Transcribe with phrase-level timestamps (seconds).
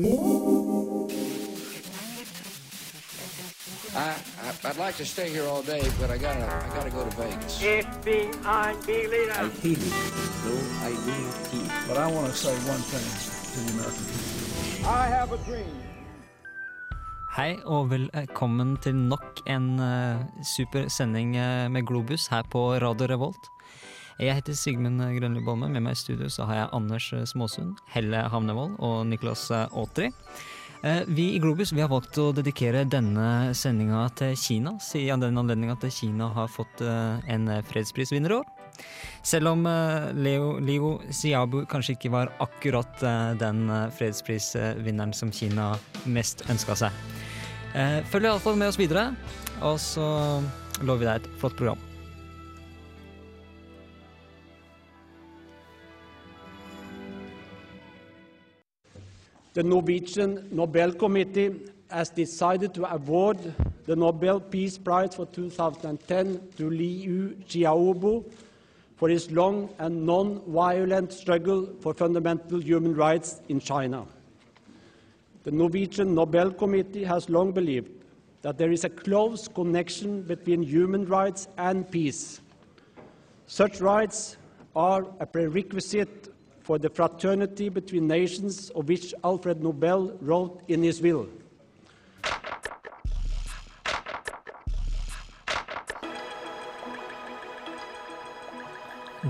[0.00, 0.06] I,
[3.94, 7.16] I, I'd like to stay here all day, but I gotta, I gotta go to
[7.16, 7.60] Vegas.
[7.60, 9.32] FBI leader.
[9.32, 9.92] I hate it.
[10.44, 11.88] No, I need not.
[11.88, 13.04] But I want to say one thing
[13.52, 14.88] to the American people.
[14.88, 15.76] I have a dream.
[17.36, 23.06] Hei og velkommen til nok en uh, super sending uh, med Globus her på Radio
[23.06, 23.50] Revolt.
[24.20, 25.70] Jeg heter Sigmund Grønli Bolme.
[25.72, 30.10] Med meg i studio så har jeg Anders Småsund, Helle Havnevold og Niklas eh, Aatri.
[30.84, 35.40] Eh, Vi i Globus vi har valgt å dedikere denne sendinga til Kina, siden den
[35.40, 38.52] anledninga til Kina har fått eh, en fredsprisvinner i år.
[39.24, 39.64] Selv om
[40.16, 43.02] Leo, Leo, Xiaobu kanskje ikke var akkurat
[43.40, 43.66] den
[43.98, 45.74] fredsprisvinneren som Kina
[46.08, 47.04] mest ønska seg.
[48.08, 49.10] Følg iallfall med oss videre,
[49.60, 50.08] og så
[50.80, 51.89] lover vi deg et flott program.
[59.52, 63.52] The Norwegian Nobel Committee has decided to award
[63.84, 68.24] the Nobel Peace Prize for 2010 to Liu Xiaobo
[68.96, 74.06] for his long and non-violent struggle for fundamental human rights in China.
[75.42, 77.90] The Norwegian Nobel Committee has long believed
[78.42, 82.40] that there is a close connection between human rights and peace.
[83.48, 84.36] Such rights
[84.76, 86.29] are a prerequisite
[86.70, 91.26] for the fraternity between nations of which Alfred Nobel wrote in his will.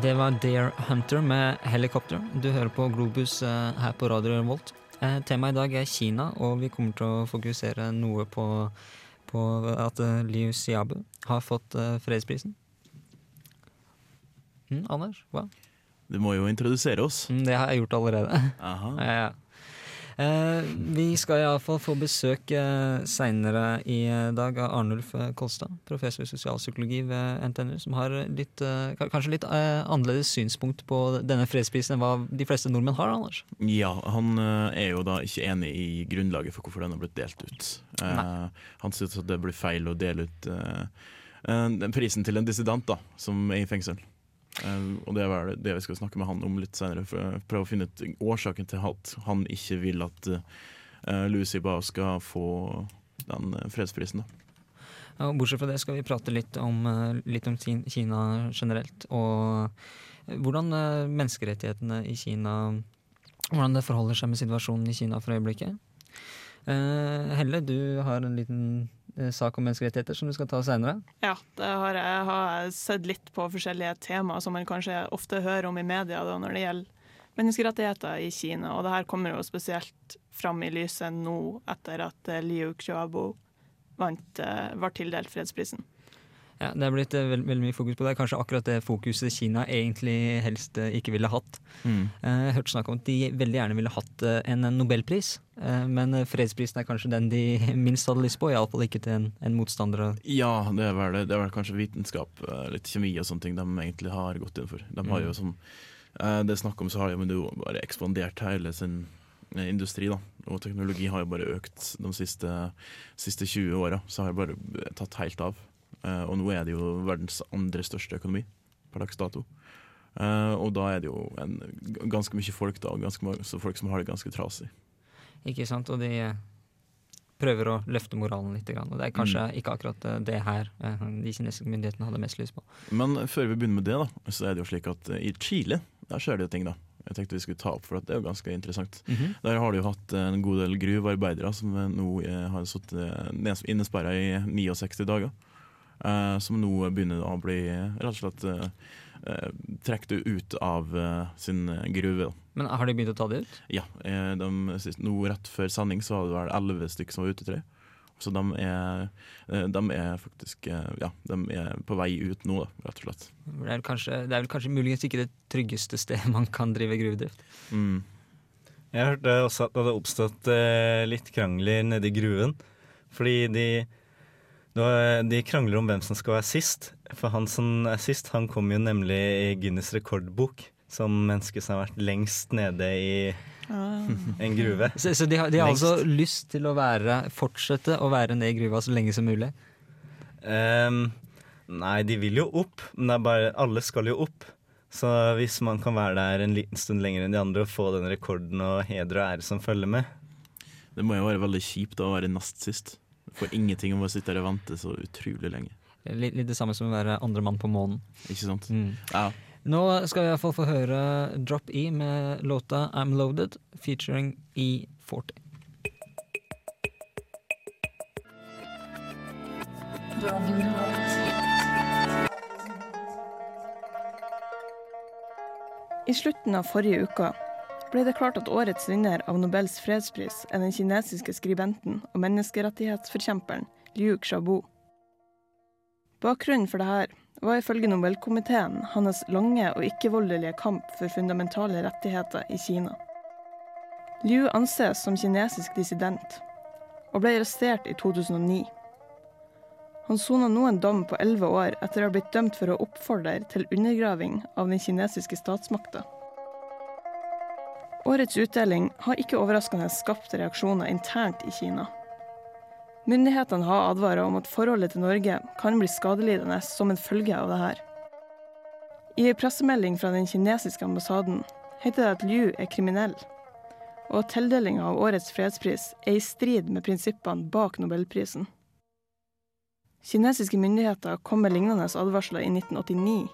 [0.03, 2.21] Det var Dare Hunter med helikopter.
[2.43, 4.75] Du hører på Globus eh, her på Radio Revolt.
[5.01, 8.47] Eh, Temaet i dag er Kina, og vi kommer til å fokusere noe på,
[9.33, 9.47] på
[9.79, 12.53] at eh, Liu Xiaobu har fått fredsprisen.
[14.69, 15.49] Mm, Anders, hva?
[16.11, 17.29] Du må jo introdusere oss.
[17.31, 18.43] Mm, det har jeg gjort allerede.
[18.59, 18.97] Aha.
[19.07, 19.31] Ja, ja.
[20.21, 25.73] Eh, vi skal iallfall få besøk eh, seinere i eh, dag av Arnulf eh, Kolstad,
[25.89, 30.99] professor i sosialpsykologi ved NTNU, som har litt, eh, kanskje litt eh, annerledes synspunkt på
[31.25, 33.41] denne fredsprisen enn hva de fleste nordmenn har, Anders.
[33.65, 37.17] Ja, han eh, er jo da ikke enig i grunnlaget for hvorfor den har blitt
[37.17, 37.73] delt ut.
[38.05, 40.53] Eh, han syns at det blir feil å dele ut
[41.97, 43.97] prisen til en dissident da, som er i fengsel.
[44.65, 47.67] Eh, og det er det vi skal snakke med han om litt senere, for prøve
[47.67, 52.87] å finne ut årsaken til at han ikke vil at uh, Lucy Ba skal få
[53.27, 54.23] den eh, fredsprisen.
[54.23, 54.41] da.
[55.21, 58.21] Ja, bortsett fra det skal vi prate litt om, eh, litt om Kina
[58.57, 59.69] generelt, og
[60.29, 62.57] eh, hvordan eh, menneskerettighetene i Kina
[63.51, 65.75] Hvordan det forholder seg med situasjonen i Kina for øyeblikket.
[66.71, 69.00] Eh, Helle, du har en liten eh,
[69.35, 71.01] sak om menneskerettigheter som du skal ta senere?
[71.25, 75.69] Ja, det har jeg har sett litt på forskjellige temaer som man kanskje ofte hører
[75.71, 76.97] om i media da, når det gjelder
[77.41, 78.75] menneskerettigheter i Kina.
[78.77, 83.31] Og det her kommer jo spesielt fram i lyset nå etter at eh, Liu Xiaobo
[84.01, 85.85] vant, eh, var tildelt fredsprisen.
[86.61, 88.13] Ja, Det er blitt eh, veld, veldig mye fokus på det.
[88.19, 91.61] Kanskje akkurat det fokuset Kina egentlig helst eh, ikke ville hatt.
[91.89, 92.03] Mm.
[92.21, 96.81] Eh, Jeg hørte snakk om at de veldig gjerne ville hatt en nobelpris, men fredsprisen
[96.81, 97.41] er kanskje den de
[97.87, 100.15] minst hadde lyst på, iallfall ikke til en, en motstander.
[100.25, 103.65] Ja, det er, vel, det er vel kanskje vitenskap, litt kjemi og sånne ting de
[103.65, 104.85] egentlig har gått inn for.
[104.85, 105.55] De har jo som
[106.21, 109.03] eh, det er snakk om, så har de jo bare ekspandert hele sin
[109.57, 110.21] industri, da.
[110.49, 112.53] Og teknologi har jo bare økt de siste,
[113.19, 113.99] siste 20 åra.
[114.09, 115.59] Så har det bare tatt helt av.
[116.01, 118.45] Eh, og nå er det jo verdens andre største økonomi
[118.93, 119.45] per dags dato.
[120.19, 121.59] Eh, og da er det jo en,
[122.11, 124.71] ganske mye folk da, og ganske mange, så folk som har det ganske trasig.
[125.49, 125.91] Ikke sant?
[125.93, 126.31] Og de
[127.41, 128.69] prøver å løfte moralen litt.
[128.69, 132.57] Og det er kanskje ikke akkurat eh, det her de kinesiske myndighetene hadde mest lyst
[132.57, 132.65] på.
[132.93, 135.83] Men før vi begynner med det, da, så er det jo slik at i Chile
[136.11, 136.65] der skjer det jo ting.
[136.67, 136.75] da.
[137.07, 138.99] Jeg tenkte vi skulle ta opp, for det er jo ganske interessant.
[139.07, 142.09] Der har du jo hatt en god del gruvearbeidere som nå
[142.53, 145.31] har sittet innesperra i 69 dager.
[146.05, 148.69] Eh, som nå begynner å bli eh, rett og slett uh,
[149.85, 152.31] trukket ut av eh, sin gruve.
[152.57, 153.59] Men har de begynt å ta det ut?
[153.73, 154.49] Ja, eh, de,
[155.05, 157.67] nå Rett før sending så var det vel elleve stykker som var ute, jeg.
[158.21, 159.07] Så de er,
[159.49, 163.29] eh, de er faktisk eh, Ja, de er på vei ut nå, rett og slett.
[163.47, 166.99] Det er, kanskje, det er vel kanskje muligens ikke det tryggeste stedet man kan drive
[167.01, 167.45] gruvedrift.
[167.73, 168.03] Mm.
[168.91, 172.57] Jeg hørte også at det hadde oppstått eh, litt krangler nede i gruen.
[173.15, 173.67] Fordi de,
[174.75, 176.93] de krangler om hvem som skal være sist.
[177.19, 181.77] For han som er sist, han kom jo nemlig i Guinness rekordbok som menneske som
[181.77, 183.11] har vært lengst nede i
[183.71, 184.91] en gruve.
[184.97, 188.55] Så, så de har, de har altså lyst til å være, fortsette å være nede
[188.55, 189.53] i gruva så lenge som mulig?
[190.43, 191.05] Um,
[191.71, 194.49] nei, de vil jo opp, men det er bare, alle skal jo opp.
[194.91, 195.07] Så
[195.39, 198.09] hvis man kan være der en liten stund lenger enn de andre og få den
[198.11, 200.17] rekorden og heder og ære som følger med,
[200.91, 202.97] Det må jo være veldig kjipt å være nest sist.
[203.39, 205.75] Får ingenting om å sitte her og vente så utrolig lenge.
[206.09, 208.01] Litt, litt det samme som å være andre mann på månen.
[208.29, 208.71] Ikke sant?
[208.73, 208.97] Mm.
[209.13, 209.29] Ja.
[209.69, 211.01] Nå skal vi iallfall få høre
[211.37, 215.37] Drop E med låta I'm Loaded featuring E40.
[226.07, 227.31] I slutten av forrige uke
[227.93, 233.67] ble det klart at årets vinner av Nobels fredspris er den kinesiske skribenten og menneskerettighetsforkjemperen
[233.99, 234.61] Liu Xiaobo.
[236.23, 242.59] Bakgrunnen for dette var ifølge Nobelkomiteen hans lange og ikke-voldelige kamp for fundamentale rettigheter i
[242.61, 242.93] Kina.
[244.23, 246.37] Liu anses som kinesisk dissident,
[247.15, 248.61] og ble arrestert i 2009.
[250.11, 252.81] Han sona nå en dom på elleve år etter å ha blitt dømt for å
[252.85, 256.05] oppfordre til undergraving av den kinesiske statsmakta.
[258.05, 261.87] Årets utdeling har ikke overraskende skapt reaksjoner internt i Kina.
[263.05, 267.51] Myndighetene har advart om at forholdet til Norge kan bli skadelidende som en følge av
[267.53, 267.85] dette.
[269.19, 271.43] I en pressemelding fra den kinesiske ambassaden
[271.83, 273.17] heter det at Liu er kriminell,
[274.11, 278.47] og at tildelinga av årets fredspris er i strid med prinsippene bak nobelprisen.
[280.05, 283.29] Kinesiske myndigheter kom med lignende advarsler i 1989,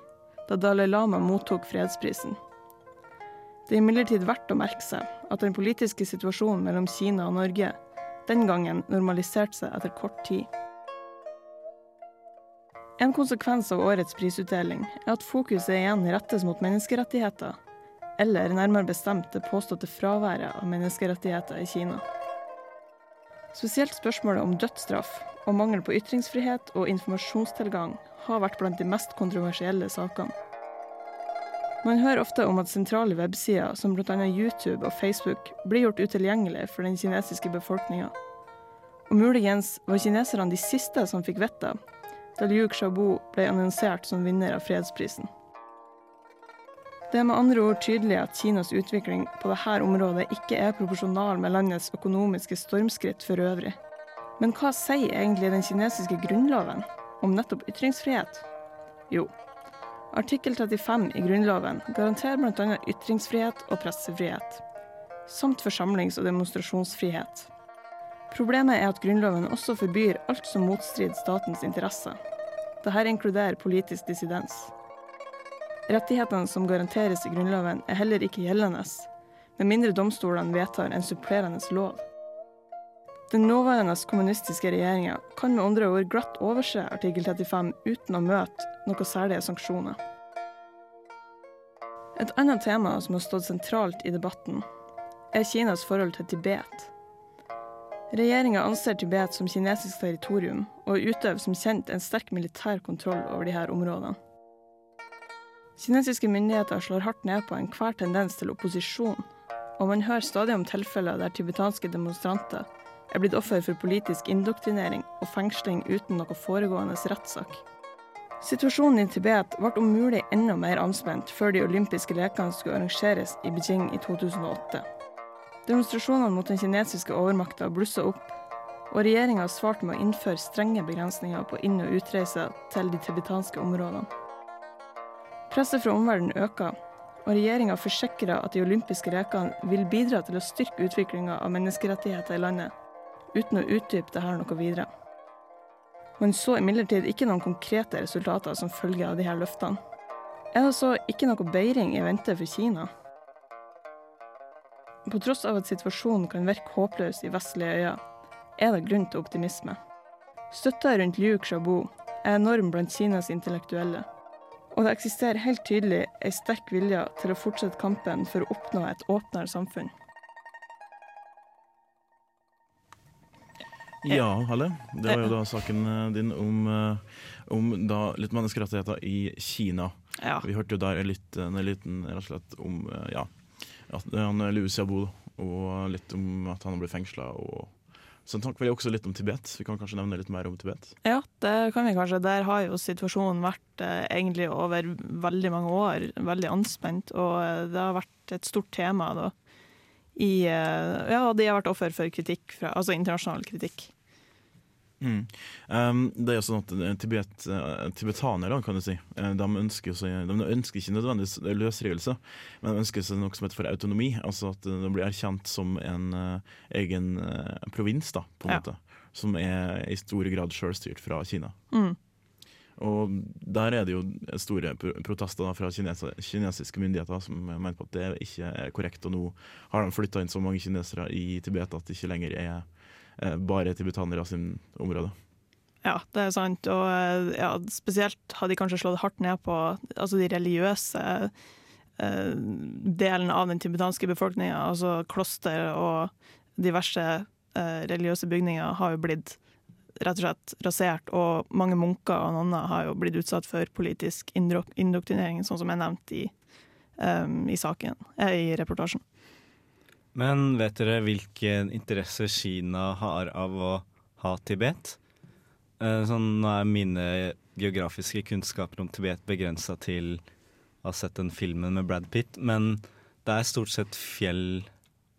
[0.48, 2.34] da Dalai Lama mottok fredsprisen.
[3.66, 7.72] Det er imidlertid verdt å merke seg at den politiske situasjonen mellom Kina og Norge
[8.28, 10.46] den gangen normaliserte seg etter kort tid.
[13.02, 17.58] En konsekvens av årets prisutdeling er at fokuset igjen rettes mot menneskerettigheter,
[18.22, 21.98] eller nærmere bestemt det påståtte fraværet av menneskerettigheter i Kina.
[23.56, 25.10] Spesielt spørsmålet om dødsstraff
[25.44, 27.98] og mangel på ytringsfrihet og informasjonstilgang
[28.30, 30.45] har vært blant de mest kontroversielle sakene.
[31.86, 34.14] Man hører ofte om at sentrale websider som bl.a.
[34.26, 38.08] YouTube og Facebook blir gjort utilgjengelige for den kinesiske befolkninga.
[39.06, 41.78] Og muligens var kineserne de siste som fikk vettet
[42.36, 45.30] da Liu Xiaobo ble annonsert som vinner av fredsprisen.
[47.12, 51.38] Det er med andre ord tydelig at Kinas utvikling på dette området ikke er proporsjonal
[51.38, 53.72] med landets økonomiske stormskritt for øvrig.
[54.42, 56.82] Men hva sier egentlig den kinesiske grunnloven
[57.22, 58.42] om nettopp ytringsfrihet?
[59.14, 59.30] Jo,
[60.16, 62.76] artikkel 35 i Grunnloven garanterer bl.a.
[62.88, 64.60] ytringsfrihet og pressefrihet,
[65.28, 67.46] samt forsamlings- og demonstrasjonsfrihet.
[68.36, 72.16] Problemet er at Grunnloven også forbyr alt som motstrider statens interesser.
[72.84, 74.56] Dette inkluderer politisk dissidens.
[75.92, 78.82] Rettighetene som garanteres i Grunnloven er heller ikke gjeldende,
[79.58, 82.00] med mindre domstolene vedtar en supplerende lov.
[83.32, 88.68] Den nåværende kommunistiske regjeringa kan med andre ord glatt overse artikkel 35 uten å møte
[88.86, 89.96] noen særlige sanksjoner.
[92.22, 94.62] Et annet tema som har stått sentralt i debatten,
[95.34, 96.86] er Kinas forhold til Tibet.
[98.14, 103.50] Regjeringa anser Tibet som kinesisk territorium, og utøver som kjent en sterk militær kontroll over
[103.50, 104.14] disse områdene.
[105.82, 109.18] Kinesiske myndigheter slår hardt ned på enhver tendens til opposisjon,
[109.82, 112.62] og man hører stadig om tilfeller der tibetanske demonstranter
[113.14, 117.50] er blitt offer for politisk indoktrinering og fengsling uten noe foregående rettssak.
[118.44, 123.36] Situasjonen i Tibet ble om mulig enda mer anspent før de olympiske lekene skulle arrangeres
[123.44, 124.82] i Beijing i 2008.
[125.66, 128.20] Demonstrasjonene mot den kinesiske overmakta blussa opp,
[128.92, 133.60] og regjeringa svarte med å innføre strenge begrensninger på inn- og utreise til de tibetanske
[133.60, 134.04] områdene.
[135.50, 136.76] Presset fra omverdenen øker,
[137.26, 142.36] og regjeringa forsikrer at de olympiske lekene vil bidra til å styrke utviklinga av menneskerettigheter
[142.36, 142.70] i landet,
[143.34, 144.86] uten å utdype dette noe videre.
[146.20, 149.80] Man så imidlertid ikke noen konkrete resultater som følge av disse løftene.
[150.56, 152.86] Er det så ikke noe beiring i vente for Kina?
[155.10, 158.00] På tross av at situasjonen kan virke håpløs i vestlige øyer,
[158.58, 159.76] er det grunn til optimisme.
[160.56, 161.82] Støtta rundt Liu Xiaobo
[162.24, 164.00] er enorm blant Kinas intellektuelle,
[164.76, 168.86] og det eksisterer helt tydelig en sterk vilje til å fortsette kampen for å oppnå
[168.88, 169.92] et åpnere samfunn.
[174.06, 174.70] Ja, Halle.
[174.94, 177.22] Det var jo da saken eh, din om, eh,
[177.54, 177.70] om
[178.18, 179.90] litt menneskerettigheter i Kina.
[180.22, 180.40] Ja.
[180.44, 183.26] Vi hørte jo der en, liten, en liten rett og slett om eh, ja,
[183.96, 185.06] at han Liu Xiaobo,
[185.42, 187.32] og litt om at han har blitt fengsla.
[188.26, 189.52] Så takk vel også litt om Tibet.
[189.54, 190.88] Vi kan kanskje nevne litt mer om Tibet?
[191.06, 192.18] Ja, det kan vi kanskje.
[192.24, 197.66] Der har jo situasjonen vært eh, egentlig over veldig mange år veldig anspent, og eh,
[197.70, 199.28] det har vært et stort tema da.
[200.16, 203.90] I, eh, ja, de har vært offer for kritikk, fra, altså internasjonal kritikk.
[205.04, 205.26] Mm.
[205.68, 207.44] Um, det er jo sånn at eh, Tibet,
[207.98, 212.14] Tibetanere kan du si, uh, de, ønsker seg, de ønsker ikke nødvendigvis løsrivelse,
[212.62, 214.14] men de ønsker seg noe som heter for autonomi.
[214.24, 217.12] Altså at de blir erkjent som en uh, egen
[217.76, 218.62] provins, da, på en Ja.
[218.64, 218.78] måte.
[219.16, 221.52] Som er i stor grad selvstyrt fra Kina.
[221.72, 221.94] Mm.
[222.84, 224.02] Og der er det jo
[224.36, 229.06] store protester fra kinesiske myndigheter som mener på at det ikke er korrekt.
[229.08, 229.22] Og nå
[229.72, 232.58] har de flytta inn så mange kinesere i Tibet at det ikke lenger er
[233.22, 235.08] eh, bare tibetanere sin område.
[235.86, 236.68] Ja, det er sant.
[236.72, 239.54] Og eh, ja, spesielt har de kanskje slått hardt ned på
[239.96, 244.58] altså de religiøse eh, delen av den tibetanske befolkninga.
[244.68, 246.12] Altså kloster og
[246.60, 249.36] diverse eh, religiøse bygninger har jo blitt
[250.00, 254.32] rett og slett rasert, og mange munker og nonner har jo blitt utsatt for politisk
[254.36, 256.24] indoktrinering, sånn som er nevnt i,
[256.98, 259.02] um, i saken, eh, i reportasjen.
[260.16, 263.72] Men vet dere hvilken interesse Kina har av å
[264.24, 264.96] ha Tibet?
[265.80, 267.08] Eh, Sånn nå er mine
[267.60, 270.16] geografiske kunnskaper om Tibet begrensa til
[270.80, 272.76] å ha sett den filmen med Brad Pitt, men
[273.26, 274.62] det er stort sett fjell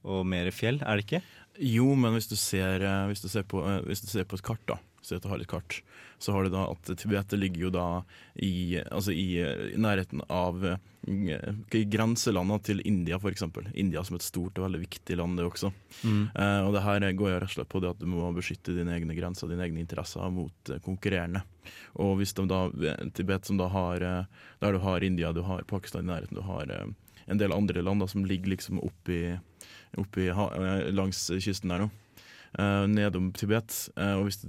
[0.07, 1.21] og mer fjell, er det ikke?
[1.57, 4.37] Jo, men hvis du ser, eh, hvis du ser, på, eh, hvis du ser på
[4.37, 5.81] et kart, da, så kart,
[6.19, 8.03] så har du da at Tibet ligger jo da
[8.35, 13.43] i, altså i, eh, i nærheten av i grenselandene til India, f.eks.
[13.73, 15.71] India som et stort og veldig viktig land, det også.
[16.03, 16.23] Mm.
[16.35, 18.75] Eh, og det her går jeg rett og slett på det at du må beskytte
[18.75, 21.45] dine egne grenser, dine egne interesser mot konkurrerende.
[22.03, 22.65] Og hvis de da,
[23.15, 26.71] Tibet som da har Der du har India, du har Pakistan i nærheten, du har
[27.27, 29.37] en del andre land da, som ligger liksom oppi,
[29.97, 31.89] oppi eh, langs kysten der nå.
[32.57, 33.73] Uh, nedom Tibet.
[33.99, 34.39] Uh, og hvis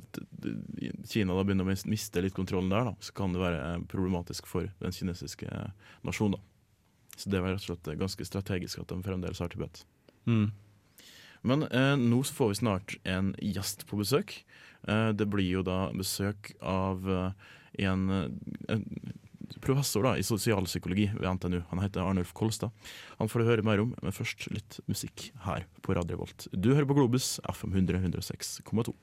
[1.11, 4.47] Kina da begynner å miste litt kontrollen der, da, så kan det være eh, problematisk
[4.49, 6.39] for den kinesiske eh, nasjonen.
[6.39, 7.19] da.
[7.19, 9.83] Så det var rett og slett eh, ganske strategisk at de fremdeles har Tibet.
[10.31, 10.47] Mm.
[11.49, 14.39] Men uh, nå får vi snart en gjest på besøk.
[14.87, 17.49] Eh, det blir jo da besøk av eh,
[17.89, 18.29] en, eh,
[18.75, 18.85] en
[19.65, 21.63] professor da, i sosialpsykologi ved NTNU.
[21.71, 22.71] Han heter Arnulf Kolstad.
[23.19, 26.49] Han får du høre mer om, men først litt musikk her på Radio Volt.
[26.53, 28.97] Du hører på Globus, FM 100 106,2.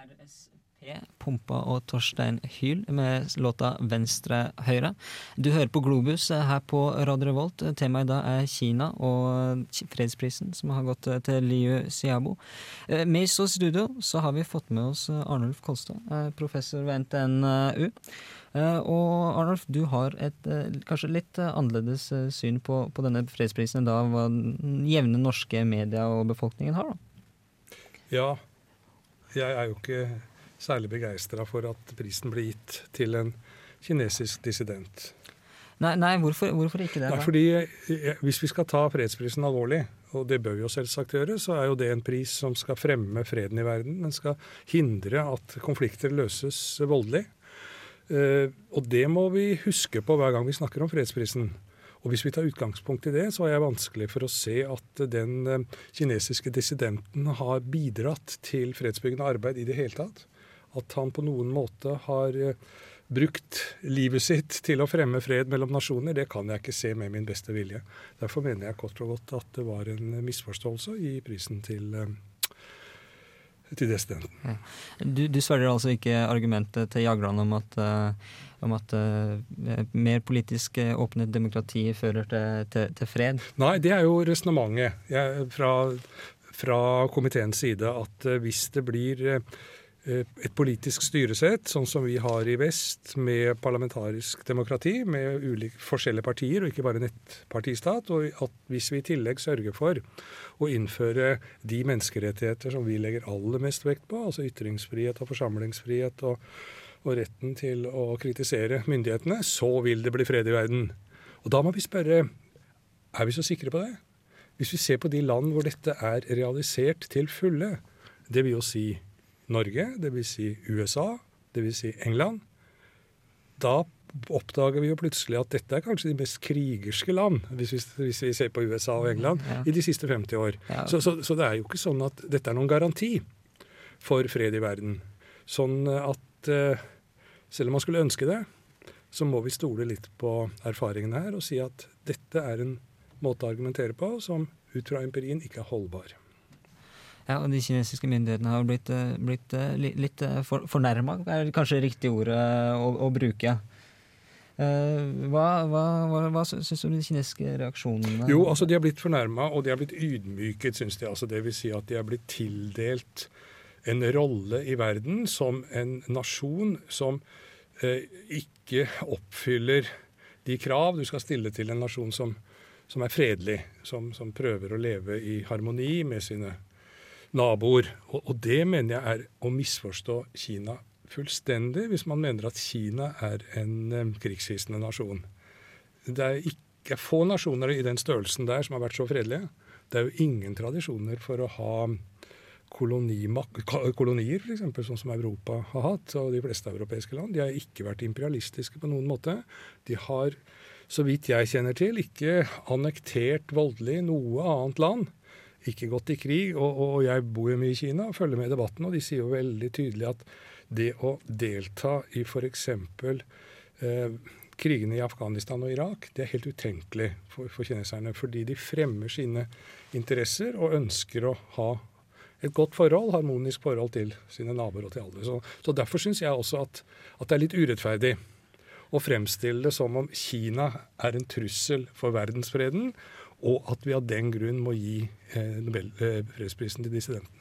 [0.00, 4.94] RSP, Pumpa og Torstein Hyl med låta Venstre Høyre.
[5.36, 7.64] Du hører på Globus her på Radio Revolt.
[7.76, 12.38] Temaet i dag er Kina og fredsprisen som har gått til Liu Xiaobo.
[12.88, 16.86] Eh, Med oss i studio så har vi fått med oss Arnulf Kolstad, eh, professor
[16.88, 17.90] ved NTNU.
[18.54, 20.42] Eh, Og Arnulf, du har et
[20.88, 26.08] kanskje litt annerledes syn på, på denne fredsprisen enn da hva den jevne norske media
[26.08, 26.94] og befolkningen har.
[26.94, 26.96] da.
[28.10, 28.30] Ja,
[29.36, 30.02] jeg er jo ikke
[30.60, 33.32] særlig begeistra for at prisen ble gitt til en
[33.84, 35.10] kinesisk dissident.
[35.80, 37.08] Nei, nei hvorfor, hvorfor ikke det?
[37.08, 37.44] Nei, fordi
[38.20, 39.80] Hvis vi skal ta fredsprisen alvorlig,
[40.12, 42.76] og det bør vi jo selvsagt gjøre, så er jo det en pris som skal
[42.76, 44.02] fremme freden i verden.
[44.04, 44.36] Den skal
[44.68, 47.24] hindre at konflikter løses voldelig.
[48.10, 51.52] Eh, og det må vi huske på hver gang vi snakker om fredsprisen.
[52.00, 55.02] Og hvis vi tar utgangspunkt i det, så er jeg vanskelig for å se at
[55.12, 60.24] den eh, kinesiske dissidenten har bidratt til fredsbyggende arbeid i det hele tatt.
[60.78, 62.56] At han på noen måte har eh,
[63.10, 67.10] brukt livet sitt til å fremme fred mellom nasjoner, det kan jeg ikke se med
[67.10, 67.82] min beste vilje.
[68.20, 72.12] Derfor mener jeg kort og godt at det var en misforståelse i prisen til, eh,
[73.74, 74.60] til dissidenten.
[75.02, 78.30] Du, du svelger altså ikke argumentet til Jagland om at, eh,
[78.66, 79.40] om at uh,
[79.92, 83.42] mer politisk eh, åpnet demokrati fører til, til, til fred?
[83.60, 85.10] Nei, det er jo resonnementet
[85.54, 85.74] fra,
[86.62, 86.80] fra
[87.12, 89.28] komiteens side at eh, hvis det blir
[90.10, 96.24] et politisk styresett, sånn som vi har i vest, med parlamentarisk demokrati, med ulike forskjellige
[96.24, 98.08] partier, og ikke bare nettpartistat.
[98.08, 100.00] og at hvis vi i tillegg sørger for
[100.56, 106.24] å innføre de menneskerettigheter som vi legger aller mest vekt på, altså ytringsfrihet og forsamlingsfrihet
[106.24, 106.40] og,
[107.04, 110.90] og retten til å kritisere myndighetene, så vil det bli fred i verden.
[111.44, 113.94] Og da må vi spørre er vi så sikre på det?
[114.60, 117.78] Hvis vi ser på de land hvor dette er realisert til fulle,
[118.30, 118.84] det vil jo si
[119.50, 121.16] Norge, det vil si USA,
[121.56, 122.42] det vil si England,
[123.60, 123.80] da
[124.30, 128.22] oppdager vi jo plutselig at dette er kanskje de mest krigerske land, hvis vi, hvis
[128.26, 129.62] vi ser på USA og England, Ja.
[129.66, 130.56] i de siste 50 år.
[130.68, 130.84] Ja.
[130.90, 133.20] Så, så, så det er jo ikke sånn at dette er noen garanti
[134.02, 135.00] for fred i verden.
[135.50, 136.80] Sånn at eh,
[137.50, 138.40] selv om man skulle ønske det,
[139.10, 142.76] så må vi stole litt på erfaringene her og si at dette er en
[143.24, 146.14] måte å argumentere på som ut fra empirien ikke er holdbar.
[147.26, 151.82] Ja, og De kinesiske myndighetene har blitt, eh, blitt eh, litt for, fornærma, er kanskje
[151.82, 152.38] riktig ordet
[152.78, 153.58] å, å bruke.
[154.60, 158.26] Hva hva, hva, hva syns du om de kinesiske reaksjonene?
[158.28, 161.06] Jo, altså de har blitt fornærma, og de har blitt ydmyket, syns de.
[161.08, 163.30] Altså, det vil si at de har blitt tildelt
[163.88, 167.20] en rolle i verden som en nasjon som
[167.82, 169.88] eh, ikke oppfyller
[170.44, 172.34] de krav du skal stille til en nasjon som,
[172.88, 176.54] som er fredelig, som, som, prøver å leve i harmoni med sine
[177.36, 177.90] naboer.
[178.10, 180.78] Og, og det mener jeg er å misforstå Kina
[181.10, 185.24] fullstendig hvis man mener at Kina er en eh, krigshissende nasjon.
[186.06, 189.50] Det er ikke få nasjoner i den størrelsen der som har vært så fredelige.
[189.90, 191.74] Det er jo ingen tradisjoner for å ha
[192.70, 197.34] kolonier, f.eks., sånn som Europa har hatt, og de fleste europeiske land.
[197.34, 199.40] De har ikke vært imperialistiske på noen måte.
[199.88, 200.36] De har,
[200.90, 205.10] så vidt jeg kjenner til, ikke annektert voldelig noe annet land.
[205.68, 206.54] Ikke gått i krig.
[206.56, 209.04] Og, og jeg bor jo mye i Kina og følger med i debatten, og de
[209.04, 210.26] sier jo veldig tydelig at
[210.70, 212.68] det å delta i f.eks.
[213.80, 214.14] Eh,
[214.60, 218.12] krigene i Afghanistan og Irak, det er helt utenkelig for, for, kineserne.
[218.16, 219.46] Fordi de fremmer sine
[219.96, 221.70] interesser og ønsker å ha
[222.40, 225.24] et godt forhold, harmonisk forhold til sine naboer og til alle.
[225.24, 226.82] Så, så Derfor syns jeg også at,
[227.20, 228.14] at, det er litt urettferdig
[228.90, 232.90] å fremstille det som om Kina er en trussel for verdensfreden,
[233.46, 237.40] og at vi av den grunn må gi eh, Nobelfredsprisen til dissidentene.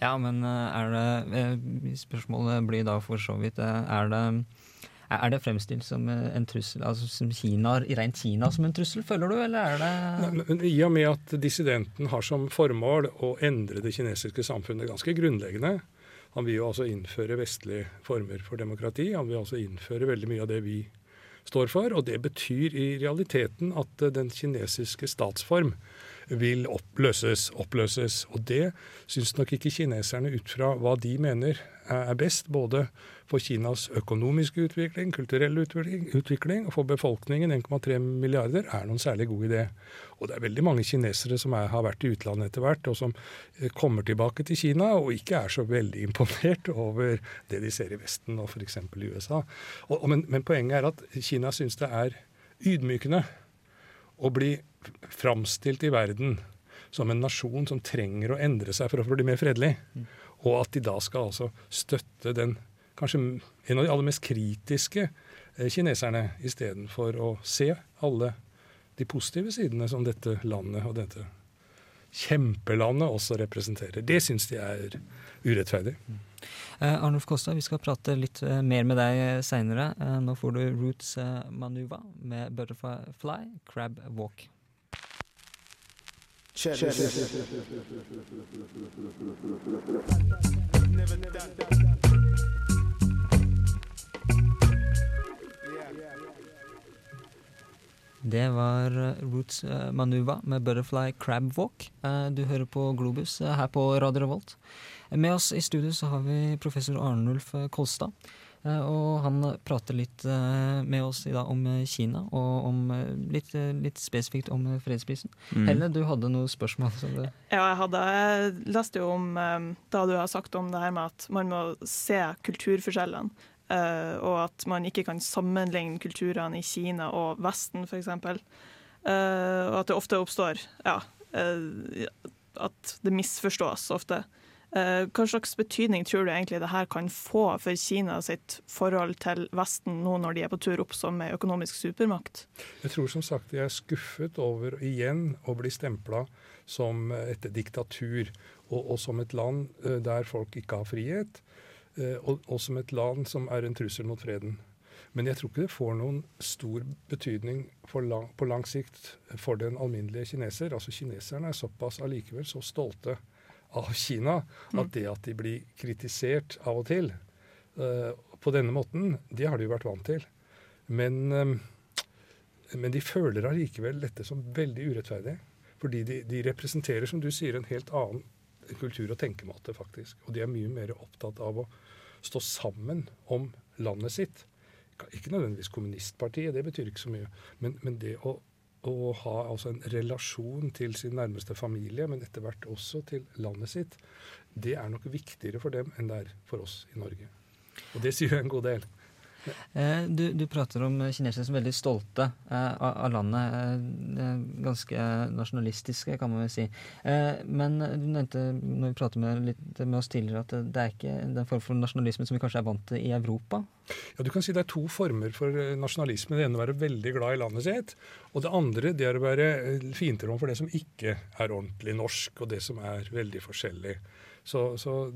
[0.00, 4.22] Ja, men eh, er det eh, Spørsmålet blir da for så vidt eh, Er det,
[5.10, 9.32] er det fremstilt som en trussel, altså som Kina, rent Kina som en trussel, føler
[9.32, 13.82] du, eller er det men I og med at dissidenten har som formål å endre
[13.82, 15.80] det kinesiske samfunnet ganske grunnleggende
[16.36, 19.08] Han vil jo altså innføre vestlige former for demokrati.
[19.16, 20.76] Han vil altså innføre veldig mye av det vi
[21.48, 21.90] står for.
[21.90, 25.74] Og det betyr i realiteten at den kinesiske statsform
[26.30, 28.24] vil oppløses, oppløses.
[28.30, 28.70] Og det
[29.10, 31.60] syns nok ikke kineserne ut fra hva de mener
[31.90, 32.84] er best, både
[33.30, 39.44] for Kinas økonomiske utvikling, kulturelle utvikling, og for befolkningen, 1,3 milliarder, er noen særlig god
[39.48, 39.64] idé.
[40.18, 42.98] Og det er veldig mange kinesere som er, har vært i utlandet etter hvert, og
[42.98, 47.20] som eh, kommer tilbake til Kina og ikke er så veldig imponert over
[47.50, 48.80] det de ser i Vesten og f.eks.
[48.82, 49.42] i USA.
[49.88, 52.18] Og, og, men, men poenget er at Kina syns det er
[52.66, 53.24] ydmykende
[54.20, 54.54] å bli
[55.10, 56.38] framstilt i verden
[56.90, 59.74] som en nasjon som trenger å endre seg for å bli mer fredelig.
[60.46, 62.56] Og at de da skal altså støtte den
[62.98, 67.72] kanskje en av de aller mest kritiske eh, kineserne, istedenfor å se
[68.04, 68.34] alle
[68.98, 71.24] de positive sidene som dette landet og dette
[72.12, 74.02] kjempelandet også representerer.
[74.06, 74.98] Det syns de er
[75.46, 75.94] urettferdig.
[76.08, 76.18] Uh,
[76.82, 79.90] Eh, Arnulf Kosta, vi skal prate litt uh, mer med deg seinere.
[80.00, 84.48] Uh, nå får du Roots eh, Manuva med Butterfly Crab Walk.
[86.54, 87.10] Check, check, check,
[98.22, 101.90] det var Roots Manuva med Butterfly Crab Walk.
[102.36, 104.56] Du hører på Globus her på Radio Revolt.
[105.10, 108.12] Med oss i studio så har vi professor Arnulf Kolstad.
[108.60, 112.82] Eh, og han prater litt eh, med oss i dag om eh, Kina, og om
[113.32, 115.32] litt, litt spesifikt om fredsprisen.
[115.54, 115.68] Mm.
[115.70, 116.92] Helle, du hadde noen spørsmål?
[117.50, 118.02] ja, jeg hadde.
[118.16, 121.62] Jeg leste jo om da du har sagt om det her med at man må
[121.88, 123.48] se kulturforskjellene.
[123.70, 128.08] Og at man ikke kan sammenligne kulturene i Kina og Vesten, f.eks.
[128.10, 130.96] og at det ofte oppstår ja,
[132.58, 134.24] at det misforstås ofte.
[134.70, 139.16] Eh, hva slags betydning tror du egentlig det her kan få for Kina sitt forhold
[139.24, 142.44] til Vesten nå når de er på tur opp som økonomisk supermakt?
[142.84, 146.22] Jeg tror som sagt de er skuffet over igjen å bli stempla
[146.70, 148.30] som et diktatur,
[148.70, 151.69] og, og, som et land eh, der folk ikke har frihet, eh,
[152.22, 154.58] og, og som et land som er en trussel mot freden.
[155.12, 157.64] Men jeg tror ikke det får noen stor betydning
[158.06, 160.74] lang, på lang sikt for den alminnelige kineser.
[160.76, 163.16] Altså Kineserne er såpass allikevel så stolte
[163.78, 164.92] av Kina at mm.
[164.94, 167.10] det at de blir kritisert av og til
[167.78, 170.24] uh, på denne måten, det har de jo vært vant til.
[170.90, 171.54] Men, um,
[172.72, 175.36] men de føler allikevel dette som veldig urettferdig.
[175.80, 178.22] Fordi de, de, representerer, som du sier, en helt annen
[178.78, 180.18] kultur og tenkemåte, faktisk.
[180.26, 181.66] Og de er mye mer opptatt av å
[182.22, 184.46] stå sammen om landet sitt.
[185.16, 187.28] Ikke nødvendigvis kommunistpartiet, det betyr ikke så mye.
[187.60, 188.38] Men, men det å
[188.88, 193.68] å ha altså en relasjon til sin nærmeste familie, men etter hvert også til landet
[193.68, 193.96] sitt,
[194.54, 197.28] det er nok viktigere for dem enn det er for oss i Norge.
[197.94, 198.86] Og det sier jo en god del.
[199.74, 203.54] Eh, Du, du prater om kinesere som er veldig stolte eh, av, landet.
[203.54, 206.68] eh, eh, Ganske nasjonalistiske, kan man vel si.
[207.04, 210.90] Eh, Men du nevnte når vi pratet med, litt med oss tidligere, at det- er
[210.94, 213.64] ikke den form for nasjonalisme som vi kanskje er vant til i Europa.
[214.18, 216.36] Ja, du kan si Det er to former for eh, nasjonalisme.
[216.36, 217.94] Det ene er å være veldig glad i landet sitt.
[218.34, 221.94] Og det andre det er å være eh, fiendtlig for det som ikke er ordentlig
[221.96, 223.96] norsk, og det som er veldig forskjellig.
[224.44, 225.12] Så, så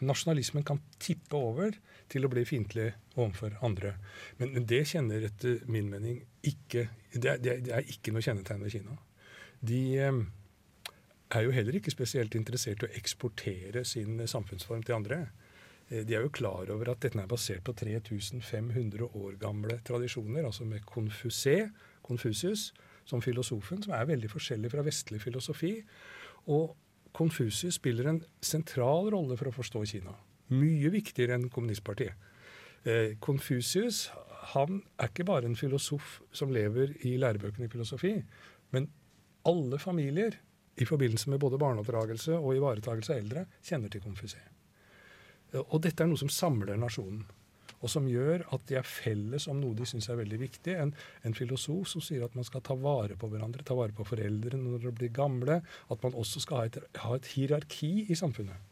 [0.00, 1.74] nasjonalismen kan tippe over
[2.08, 3.94] til å bli fiendtlig overfor andre.
[4.38, 8.74] Men, det kjenner etter min mening ikke Det er, det er ikke noe kjennetegn ved
[8.74, 8.96] Kina.
[9.64, 10.18] De eh,
[11.34, 15.22] er jo heller ikke spesielt interessert i å eksportere sin samfunnsform til andre.
[15.88, 20.44] Eh, De er jo klar over at dette er basert på 3500 år gamle tradisjoner,
[20.44, 21.70] altså med Konfusé,
[22.02, 22.72] Konfusius,
[23.08, 25.78] som filosofen, som er veldig forskjellig fra vestlig filosofi.
[26.52, 26.76] Og
[27.16, 30.12] Konfusius spiller en sentral rolle for å forstå Kina.
[30.54, 32.14] Mye viktigere enn kommunistpartiet.
[32.88, 34.08] Eh, Konfusius
[34.54, 38.14] han er ikke bare en filosof som lever i lærebøkene i filosofi,
[38.72, 38.86] men
[39.48, 40.38] alle familier
[40.78, 44.40] i forbindelse med både barneoppdragelse og ivaretagelse av eldre kjenner til Konfusé.
[45.52, 47.26] Eh, Og dette er noe som samler nasjonen,
[47.78, 50.74] og som gjør at de er felles om noe de syns er veldig viktig.
[50.74, 54.06] En, en filosof som sier at man skal ta vare på hverandre, ta vare på
[54.08, 55.60] foreldrene når de blir gamle.
[55.86, 58.67] At man også skal ha et, ha et hierarki i samfunnet.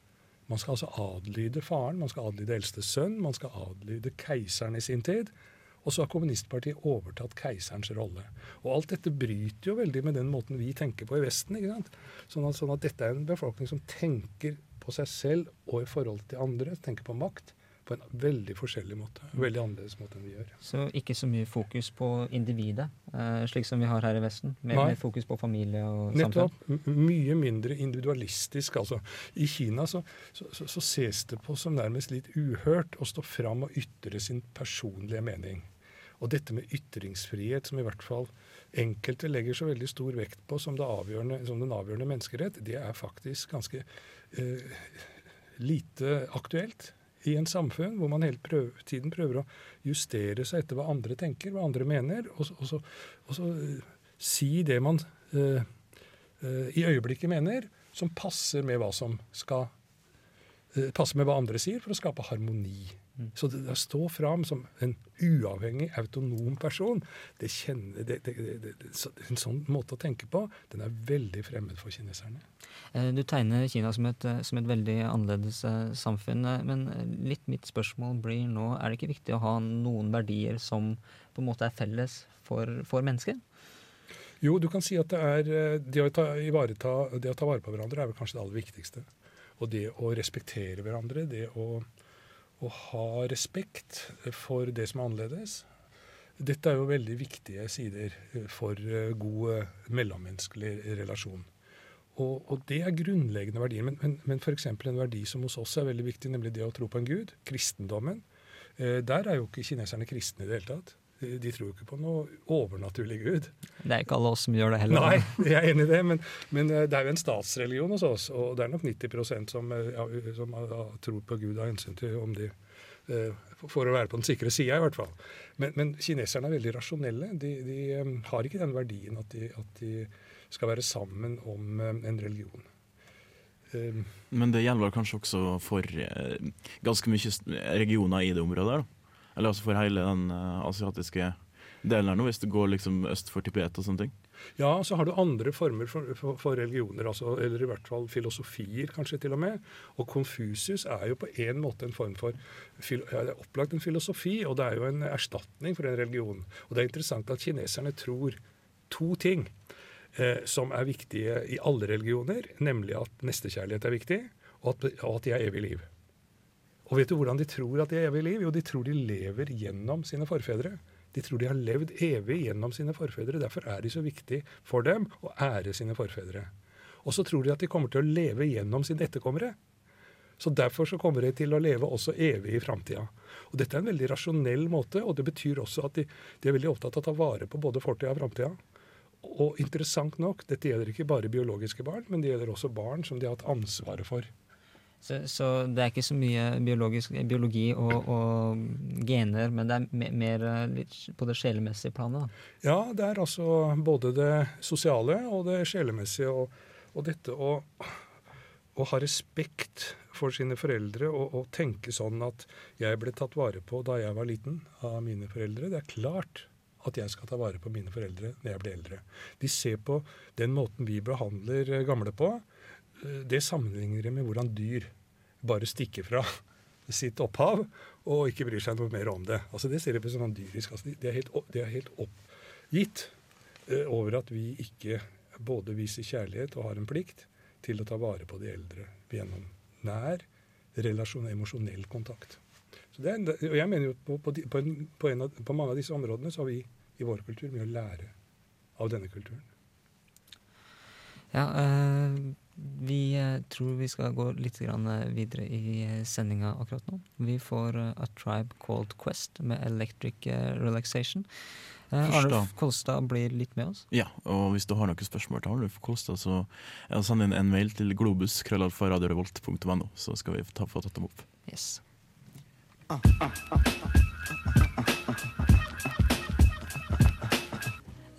[0.51, 4.85] Man skal altså adlyde faren, man skal adlyde eldste sønn, man skal adlyde keiseren i
[4.85, 5.33] sin tid.
[5.87, 8.25] Og så har kommunistpartiet overtatt keiserens rolle.
[8.65, 11.59] Og alt dette bryter jo veldig med den måten vi tenker på i Vesten.
[11.59, 11.93] ikke sant?
[12.31, 15.91] Sånn at, sånn at dette er en befolkning som tenker på seg selv og i
[15.91, 17.55] forhold til andre, tenker på makt,
[17.87, 19.27] på en veldig forskjellig måte.
[19.39, 20.49] Veldig annerledes måte enn vi gjør.
[20.65, 24.57] Så ikke så mye fokus på individet, eh, slik som vi har her i Vesten.
[24.63, 26.57] Mer, mer fokus på familie og Nettopp.
[26.67, 26.99] samfunn.
[27.07, 28.81] Mye mindre individualistisk.
[28.83, 28.99] altså.
[29.35, 33.23] I Kina så, så, så, så ses det på som nærmest litt uhørt å stå
[33.23, 35.63] fram og ytre sin personlige mening.
[36.19, 38.27] Og dette med ytringsfrihet, som i hvert fall
[38.77, 42.81] enkelte legger så veldig stor vekt på som, det avgjørende, som den avgjørende menneskerett, det
[42.81, 44.79] er faktisk ganske eh,
[45.63, 46.93] lite aktuelt
[47.31, 49.47] i en samfunn hvor man hele prøv, tiden prøver å
[49.87, 52.81] justere seg etter hva andre tenker, hva andre mener, og, og så,
[53.27, 53.81] og så eh,
[54.19, 55.01] si det man
[55.33, 55.63] eh,
[56.43, 59.67] eh, i øyeblikket mener, som passer med hva som skal
[60.77, 62.91] eh, passer med hva andre sier, for å skape harmoni.
[63.35, 64.93] Så det, å stå fram som en
[65.25, 67.01] uavhengig, autonom person,
[67.41, 70.43] det kjenner, det, det, så, en sånn måte å tenke på,
[70.75, 72.43] den er veldig fremmed for kineserne.
[72.93, 76.45] Eh, Du tegner Kina som et, eh, som et veldig annerledes eh, samfunn.
[76.69, 76.87] Men
[77.25, 80.95] litt mitt spørsmål blir nå, er det ikke viktig å ha noen verdier som
[81.33, 83.41] på en måte er felles for, for mennesker?
[84.45, 87.65] Jo, du kan si at det er det å ta, ivareta, det å ta vare
[87.65, 89.07] på hverandre er vel kanskje det aller viktigste.
[89.65, 91.79] Og det å respektere hverandre, det å,
[92.65, 95.59] å ha respekt for det som er annerledes.
[96.37, 101.45] Dette er jo veldig viktige sider eh, for eh, god eh, mellommenneskelig relasjon.
[102.17, 103.85] Og, og det er grunnleggende verdier.
[103.85, 104.69] Men, men, men f.eks.
[104.69, 107.35] en verdi som hos oss er veldig viktig, nemlig det å tro på en gud,
[107.49, 108.23] kristendommen.
[108.77, 110.95] Der er jo ikke kineserne kristne i det hele tatt.
[111.43, 113.49] De, tror jo ikke på noe overnaturlig gud.
[113.83, 115.07] Det er ikke alle oss som gjør det heller.
[115.07, 115.17] Nei,
[115.51, 116.23] jeg er enig i det, men,
[116.57, 118.29] men eh, det er jo en statsreligion hos oss.
[118.35, 121.99] Og det er nok 90 som, eh, ja, som eh, tror på Gud av hensyn
[121.99, 125.13] til om de eh, For å være på den sikre sida, i hvert fall.
[125.63, 127.33] Men, men kineserne er veldig rasjonelle.
[127.41, 127.79] De, de
[128.31, 130.07] har ikke den verdien at de, at de
[130.53, 132.67] skal være sammen om en religion.
[134.31, 135.89] Men det gjelder kanskje også for
[136.87, 137.33] ganske mye
[137.81, 138.85] regioner i det området da?
[139.37, 141.35] Eller altså for hele den eh, asiatiske
[141.87, 144.15] delen her nå, hvis det går liksom øst for Tibet og sånne ting?
[144.59, 148.09] Ja, så har du andre former for, for, for religioner, altså, eller i hvert fall
[148.11, 149.65] filosofier kanskje til og med.
[149.97, 153.83] Og Konfusius er jo på en måte en form for ja, det er opplagt en
[153.83, 156.45] filosofi, og det er jo en erstatning for en religion.
[156.69, 158.39] Og det er interessant at kineserne tror
[158.93, 159.49] to ting
[160.19, 164.23] eh, som er viktige i alle religioner, nemlig at nestekjærlighet er viktig,
[164.65, 165.87] og at, og at de har evig liv.
[166.87, 168.45] Og vet du hvordan de tror at de er evig liv?
[168.47, 170.77] Jo, de tror de lever gjennom sine forfedre.
[171.17, 173.41] De tror de har levd evig gjennom sine forfedre.
[173.43, 176.45] Derfor er det så viktig for dem å ære sine forfedre.
[177.07, 179.55] Og så tror de at de kommer til å leve gjennom sine etterkommere.
[180.39, 183.07] Så Derfor så kommer de til å leve også evig i framtida.
[183.57, 186.75] Dette er en veldig rasjonell måte, og det betyr også at de, de er veldig
[186.75, 188.51] opptatt av å ta vare på både fortida og framtida.
[189.41, 193.19] Og interessant nok, dette gjelder ikke bare biologiske barn, men det gjelder også barn som
[193.19, 194.29] de har hatt ansvaret for.
[195.07, 196.47] Så, så det er ikke så mye
[197.31, 202.25] biologi og, og gener, men det er mer, mer eh, på det sjelemessige planet?
[202.27, 202.41] da.
[202.67, 203.47] Ja, det er altså
[203.87, 204.33] både det
[204.67, 206.33] sosiale og det sjelemessige.
[206.33, 206.51] Og,
[206.97, 207.53] og dette å,
[208.77, 212.47] å ha respekt for sine foreldre og, og tenke sånn at
[212.81, 215.69] jeg ble tatt vare på da jeg var liten av mine foreldre.
[215.73, 216.47] Det er klart
[216.89, 219.01] at jeg skal ta vare på mine foreldre når jeg blir eldre.
[219.43, 220.01] De ser på
[220.41, 222.33] den måten vi behandler eh, gamle på.
[223.05, 224.87] eh, Det sammenligner de med hvordan dyr
[225.49, 226.23] bare stikker fra
[227.01, 227.65] sitt opphav
[228.07, 229.41] og ikke bryr seg noe mer om det.
[229.51, 230.77] Altså Det ser jeg på som sånn dyrisk.
[230.77, 233.09] Altså de, er helt, de helt oppgitt
[233.67, 235.01] eh, over at vi ikke
[235.37, 237.27] både viser kjærlighet og har en plikt
[237.67, 239.43] til å ta vare på de eldre gjennom
[239.87, 240.23] nær
[240.77, 242.39] relasjon, emosjonell kontakt.
[242.95, 245.57] Så det er, og jeg mener jo på, på, på, en, på, en av, på
[245.57, 246.61] mange av disse områdene så har vi
[246.97, 248.09] i vår kultur mye å lære
[248.81, 249.43] av denne kulturen.
[251.35, 252.17] Ja, eh,
[252.57, 257.01] vi eh, tror vi skal gå litt eh, videre i eh, sendinga akkurat nå.
[257.17, 261.25] Vi får eh, A Tribe Called Quest med Electric eh, Relaxation.
[261.91, 262.17] Eh.
[262.17, 263.87] Arnulf Kolstad blir litt med oss.
[263.95, 266.45] Ja, og hvis du har noen spørsmål til Arnulf Kolstad, så
[267.05, 271.27] send inn en mail til globus krøllalfaradiorevolt.no, så skal vi ta, få tatt dem opp.
[271.53, 271.81] Yes.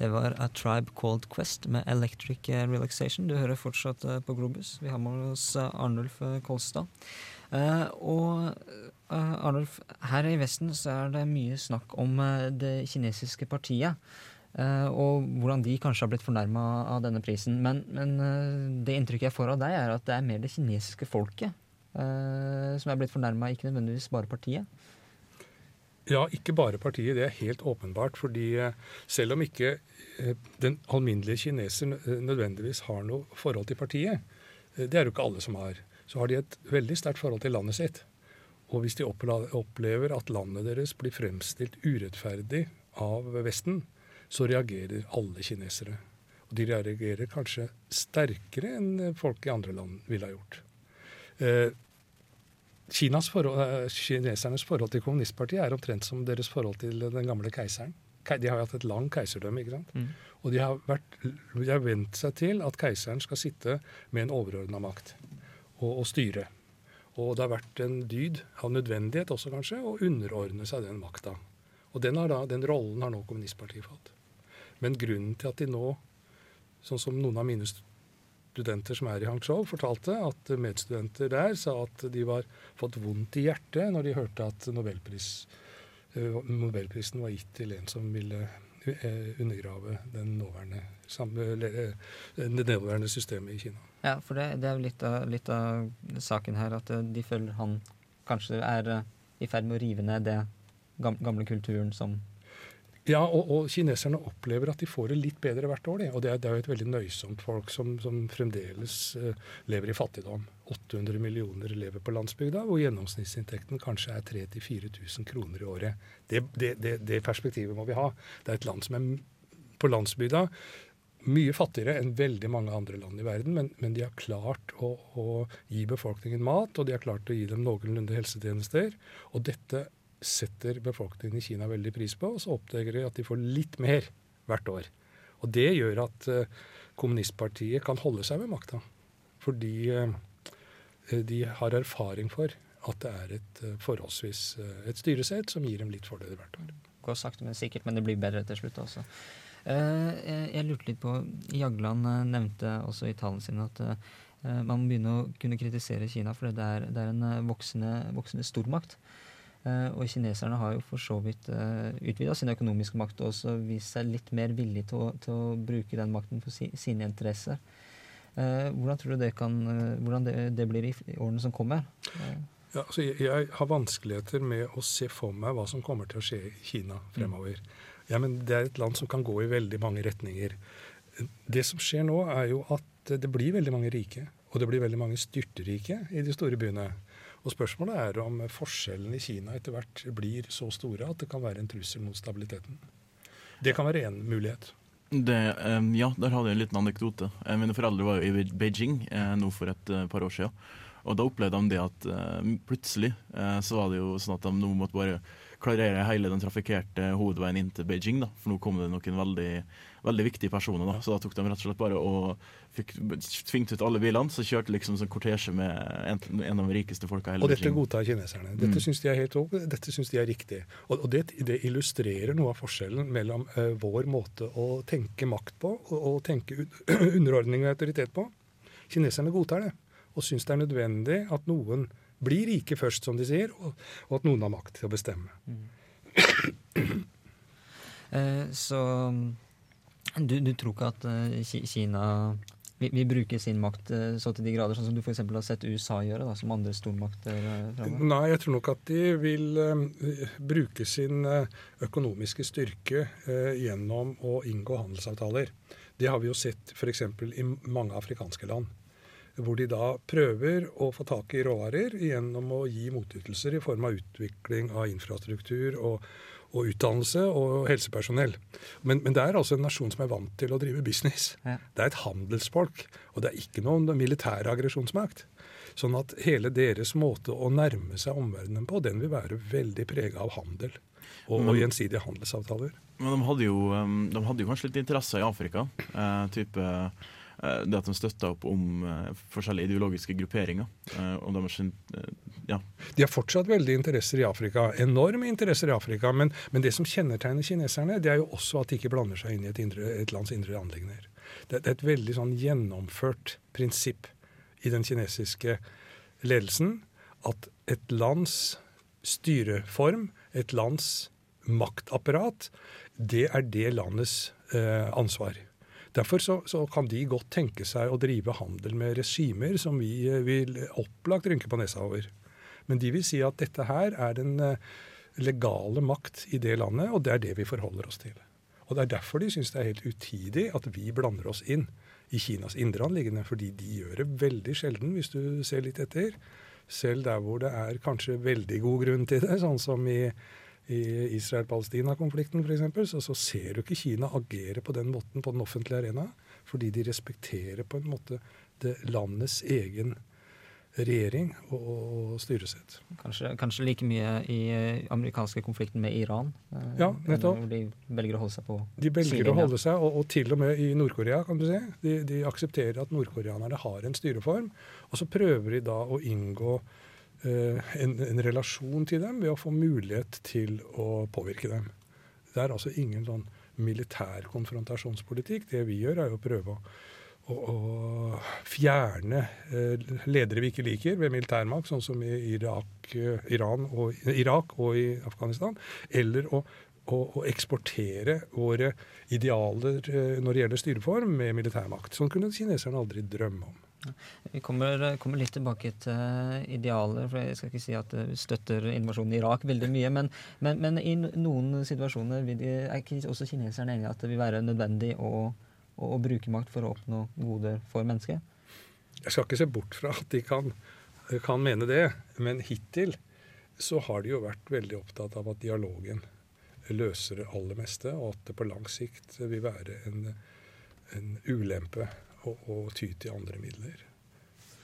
[0.08, 3.28] Det var A Tribe Called Quest med Electric eh, Relaxation.
[3.28, 4.78] Du hører fortsatt eh, på Globus.
[4.80, 6.88] Vi har med oss eh, Arnulf Kolstad.
[7.52, 8.48] Og
[9.12, 9.78] Arnulf,
[10.12, 12.18] her i Vesten så er det mye snakk om
[12.60, 13.96] det kinesiske partiet.
[14.58, 17.62] og hvordan de kanskje har blitt fornærma av denne prisen.
[17.64, 18.18] Men, men
[18.84, 21.56] det inntrykket jeg får av deg, er at det er mer det kinesiske folket
[21.94, 24.68] som er blitt fornærma, ikke nødvendigvis bare partiet.
[26.08, 27.18] Ja, ikke bare partiet.
[27.18, 28.18] Det er helt åpenbart.
[28.18, 28.74] fordi eh,
[29.08, 29.80] selv om ikke
[30.20, 34.20] eh, den alminnelige kineser eh, nødvendigvis har noe forhold til partiet,
[34.78, 37.52] det er jo ikke alle som har, så har de et veldig sterkt forhold til
[37.52, 38.04] landet sitt.
[38.70, 42.68] Og hvis de opplever at landet deres blir fremstilt urettferdig
[43.02, 43.82] av Vesten,
[44.30, 45.98] så reagerer alle kinesere.
[46.48, 50.62] Og de reagerer kanskje sterkere enn folk i andre land ville ha gjort.
[52.88, 57.52] Kinas forhold, eh, kinesernes forhold til kommunistpartiet er omtrent som deres forhold til den gamle
[57.52, 57.94] keiseren.
[58.28, 59.94] De har jo hatt et langt keiserdømme, ikke sant?
[59.96, 60.08] Mm.
[60.44, 61.18] Og de har, vært,
[61.56, 63.80] de har vent seg til at keiseren skal sitte
[64.12, 65.16] med en overordna makt
[65.80, 66.48] og, og styre.
[67.18, 71.34] Og det har vært en dyd av nødvendighet også, kanskje, å underordne seg den makta.
[71.96, 74.12] Og den, har da, den rollen har nå kommunistpartiet fått.
[74.84, 75.96] Men grunnen til at de nå,
[76.86, 77.66] sånn som noen av mine
[78.58, 82.48] studenter som er i Hangzhou, fortalte at medstudenter der sa at de var
[82.80, 85.32] fått vondt i hjertet når de hørte at Nobelpris,
[86.16, 88.42] eh, Nobelprisen var gitt til en som ville
[88.88, 90.82] eh, undergrave den nåværende,
[91.20, 91.94] eh,
[92.36, 93.84] det nåværende systemet i Kina.
[94.04, 97.80] Ja, for det, det er jo litt litt av saken her, at de føler han
[98.28, 98.92] kanskje er
[99.40, 100.42] i ferd med å rive ned det
[100.98, 102.18] gamle kulturen som
[103.08, 106.04] Ja, og, og kineserne opplever at de får det litt bedre hvert år.
[106.12, 109.32] Og det er, det er jo et veldig nøysomt folk som, som fremdeles uh,
[109.72, 110.44] lever i fattigdom.
[110.68, 116.10] 800 millioner lever på landsbygda, hvor gjennomsnittsinntekten kanskje er 3000-4000 kroner i året.
[116.28, 118.10] Det, det, det, det perspektivet må vi ha.
[118.44, 119.08] Det er et land som er
[119.78, 120.48] på landsbygda
[121.28, 124.94] mye fattigere enn veldig mange andre land i verden, men, men de har klart å,
[125.20, 125.26] å
[125.74, 128.94] gi befolkningen mat, og de har klart å gi dem noenlunde helsetjenester.
[129.34, 129.88] Og dette
[130.22, 133.78] setter befolkningen i Kina veldig pris på, og så oppdager de at de får litt
[133.84, 134.08] mer
[134.50, 134.90] hvert år.
[135.44, 136.62] Og det gjør at eh,
[136.98, 138.82] kommunistpartiet kan holde seg ved makta.
[139.44, 140.16] Fordi eh,
[141.28, 142.54] de har erfaring for
[142.88, 144.44] at det er et eh, forholdsvis
[144.90, 146.72] et styresett som gir dem litt fordeler hvert år.
[147.06, 149.06] går sakte, men sikkert, men det blir bedre til slutt også.
[149.68, 151.12] Jeg, lurte litt på
[151.52, 153.82] Jagland nevnte også i talen sin at
[154.44, 158.46] man må begynne å kunne kritisere Kina fordi det er, det er en voksende, voksende
[158.48, 158.96] stormakt.
[159.66, 163.58] Eh, og kineserne har jo for så vidt uh, utvida sin økonomiske makt og også
[163.66, 167.08] vist seg litt mer villig til å, til å bruke den makten for si, sine
[167.10, 167.58] interesser.
[168.38, 171.84] Eh, hvordan tror du det, kan, eh, hvordan det, det blir i årene som kommer?
[172.14, 172.38] Eh,
[172.76, 176.20] Ja, altså jeg, jeg har vanskeligheter med å se for meg hva som kommer til
[176.20, 177.62] å skje i Kina fremover.
[178.12, 180.54] Ja, men Det er et land som kan gå i veldig mange retninger.
[181.48, 184.28] Det som skjer nå, er jo at det blir veldig mange rike.
[184.52, 186.92] Og det blir veldig mange styrterike i de store byene.
[187.46, 191.44] Og spørsmålet er om forskjellene i Kina etter hvert blir så store at det kan
[191.44, 192.80] være en trussel mot stabiliteten.
[193.64, 194.72] Det kan være én mulighet.
[195.10, 197.32] Det, eh, ja, der hadde jeg en liten anekdote.
[197.46, 200.52] Eh, Mine foreldre var jo i Beijing eh, nå for et par år siden.
[201.08, 202.06] Og da opplevde de det at
[202.68, 203.14] plutselig
[203.64, 205.22] så var det jo sånn at de nå måtte bare
[205.64, 208.20] klarere hele den trafikkerte hovedveien inn til Beijing.
[208.22, 209.64] da, For nå kom det noen veldig,
[210.06, 210.86] veldig viktige personer.
[210.86, 212.38] da, Så da tok de rett og slett bare og
[212.78, 212.94] fikk
[213.50, 214.30] tvingt ut alle bilene.
[214.30, 215.72] Så kjørte liksom sånn kortesje med
[216.14, 218.54] en, en av de rikeste folka i hele Og dette godtar kineserne.
[218.56, 218.86] Dette Mm.
[218.86, 220.62] syns de er helt ok, dette syns de er riktig.
[220.90, 225.58] Og, og det, det illustrerer noe av forskjellen mellom uh, vår måte å tenke makt
[225.60, 228.30] på og, og tenke un underordning og autoritet på.
[228.90, 229.74] Kineserne godtar det.
[230.18, 231.88] og syns det er nødvendig at noen
[232.24, 233.78] blir rike først, som de sier, og,
[234.10, 235.30] og at noen har makt til å bestemme.
[238.08, 238.78] Eh, så
[240.16, 242.04] du, du tror ikke at eh, Kina
[242.80, 245.22] vil, vil bruke sin makt eh, så til de grader, sånn som du f.eks.
[245.24, 247.38] har sett USA gjøre, da, som andre stormakter
[247.78, 248.06] fremover?
[248.12, 251.26] Nei, jeg tror nok at de vil eh, bruke sin
[251.86, 255.54] økonomiske styrke eh, gjennom å inngå handelsavtaler.
[255.98, 257.08] Det har vi jo sett f.eks.
[257.34, 258.70] i mange afrikanske land.
[259.38, 263.86] Hvor de da prøver å få tak i råvarer gjennom å gi motytelser i form
[263.86, 266.08] av utvikling av infrastruktur og,
[266.58, 268.34] og utdannelse og helsepersonell.
[268.82, 271.36] Men, men det er altså en nasjon som er vant til å drive business.
[271.46, 271.60] Ja.
[271.78, 275.28] Det er et handelsfolk, og det er ikke noen militær aggresjonsmakt.
[275.78, 280.24] Sånn at hele deres måte å nærme seg omverdenen på, den vil være veldig prega
[280.26, 280.74] av handel.
[281.28, 282.72] Og, og gjensidige handelsavtaler.
[282.98, 285.68] Men de hadde, jo, um, de hadde jo kanskje litt interesse i Afrika.
[285.92, 286.68] Eh, type
[287.38, 290.66] Det at de støtta opp om eh, forskjellige ideologiske grupperinger.
[290.98, 292.08] Eh, og de eh,
[292.50, 292.58] ja.
[292.96, 294.72] De har fortsatt veldig interesser i Afrika.
[294.82, 296.12] Enorme interesser i Afrika.
[296.12, 299.36] Men, men det som kjennetegner kineserne, det er jo også at de ikke blander seg
[299.36, 301.06] inn i et, indre, et lands indre anliggender.
[301.46, 304.10] Det, det er et veldig sånn gjennomført prinsipp
[304.66, 305.60] i den kinesiske
[306.26, 306.80] ledelsen
[307.28, 308.58] at et lands
[309.06, 311.12] styreform, et lands
[311.48, 312.50] maktapparat,
[312.98, 315.38] det er det landets eh, ansvar.
[315.98, 320.06] Derfor så, så kan de godt tenke seg å drive handel med regimer som vi
[320.10, 322.06] eh, vil opplagt rynke på nesa over.
[322.70, 324.62] Men de vil si at dette her er den eh,
[325.24, 328.14] legale makt i det landet, og det er det vi forholder oss til.
[328.68, 331.70] Og Det er derfor de syns det er helt utidig at vi blander oss inn
[332.12, 336.14] i Kinas indre anliggende, fordi de gjør det veldig sjelden, hvis du ser litt etter.
[336.68, 340.12] Selv der hvor det er kanskje veldig god grunn til det, sånn som i,
[340.74, 340.82] i
[341.16, 345.80] Israel-Palestina-konflikten f.eks., så, så ser du ikke Kina agere på den måten på den offentlige
[345.80, 346.08] arena,
[346.48, 348.20] fordi de respekterer på en måte
[348.64, 349.96] det landets egen
[350.78, 351.62] regjering og,
[352.14, 352.78] og styresett.
[353.02, 356.34] Kanskje, kanskje like mye i eh, amerikanske konflikten med Iran?
[356.54, 357.40] eh, Ja, nettopp.
[357.50, 360.42] De velger å holde seg på De velger å holde seg, og, og til og
[360.44, 361.62] med i Nord-Korea, kan du si.
[361.82, 364.52] De, de aksepterer at nordkoreanerne har en styreform,
[364.92, 366.60] og så prøver de da å inngå
[367.26, 371.72] en, en relasjon til dem ved å få mulighet til å påvirke dem.
[372.34, 373.26] Det er altså ingen sånn
[373.64, 375.50] militær konfrontasjonspolitikk.
[375.52, 376.60] Det vi gjør, er å prøve å,
[377.34, 383.26] å, å fjerne eh, ledere vi ikke liker ved militærmakt, sånn som i Irak, eh,
[383.34, 385.58] Iran og, Irak og i Afghanistan.
[385.90, 386.46] Eller å
[386.88, 388.74] å, eksportere våre
[389.12, 391.98] idealer eh, når det gjelder styreform, med militærmakt.
[391.98, 393.58] Sånn kunne kineserne aldri drømme om.
[394.32, 398.70] Vi kommer, kommer litt tilbake til idealer, for jeg skal ikke si at vi støtter
[398.74, 399.92] invasjonen i Irak veldig mye.
[399.98, 400.12] Men,
[400.46, 404.44] men, men i noen situasjoner vil de, er også kineserne enige at det vil være
[404.46, 408.22] nødvendig å, å, å bruke makt for å oppnå goder for mennesket?
[409.04, 410.52] Jeg skal ikke se bort fra at de kan,
[411.26, 411.84] kan mene det,
[412.22, 412.96] men hittil
[413.58, 416.02] så har de jo vært veldig opptatt av at dialogen
[416.74, 420.12] løser det aller meste, og at det på lang sikt vil være en,
[420.98, 421.88] en ulempe
[422.28, 423.84] å, å ty til andre midler.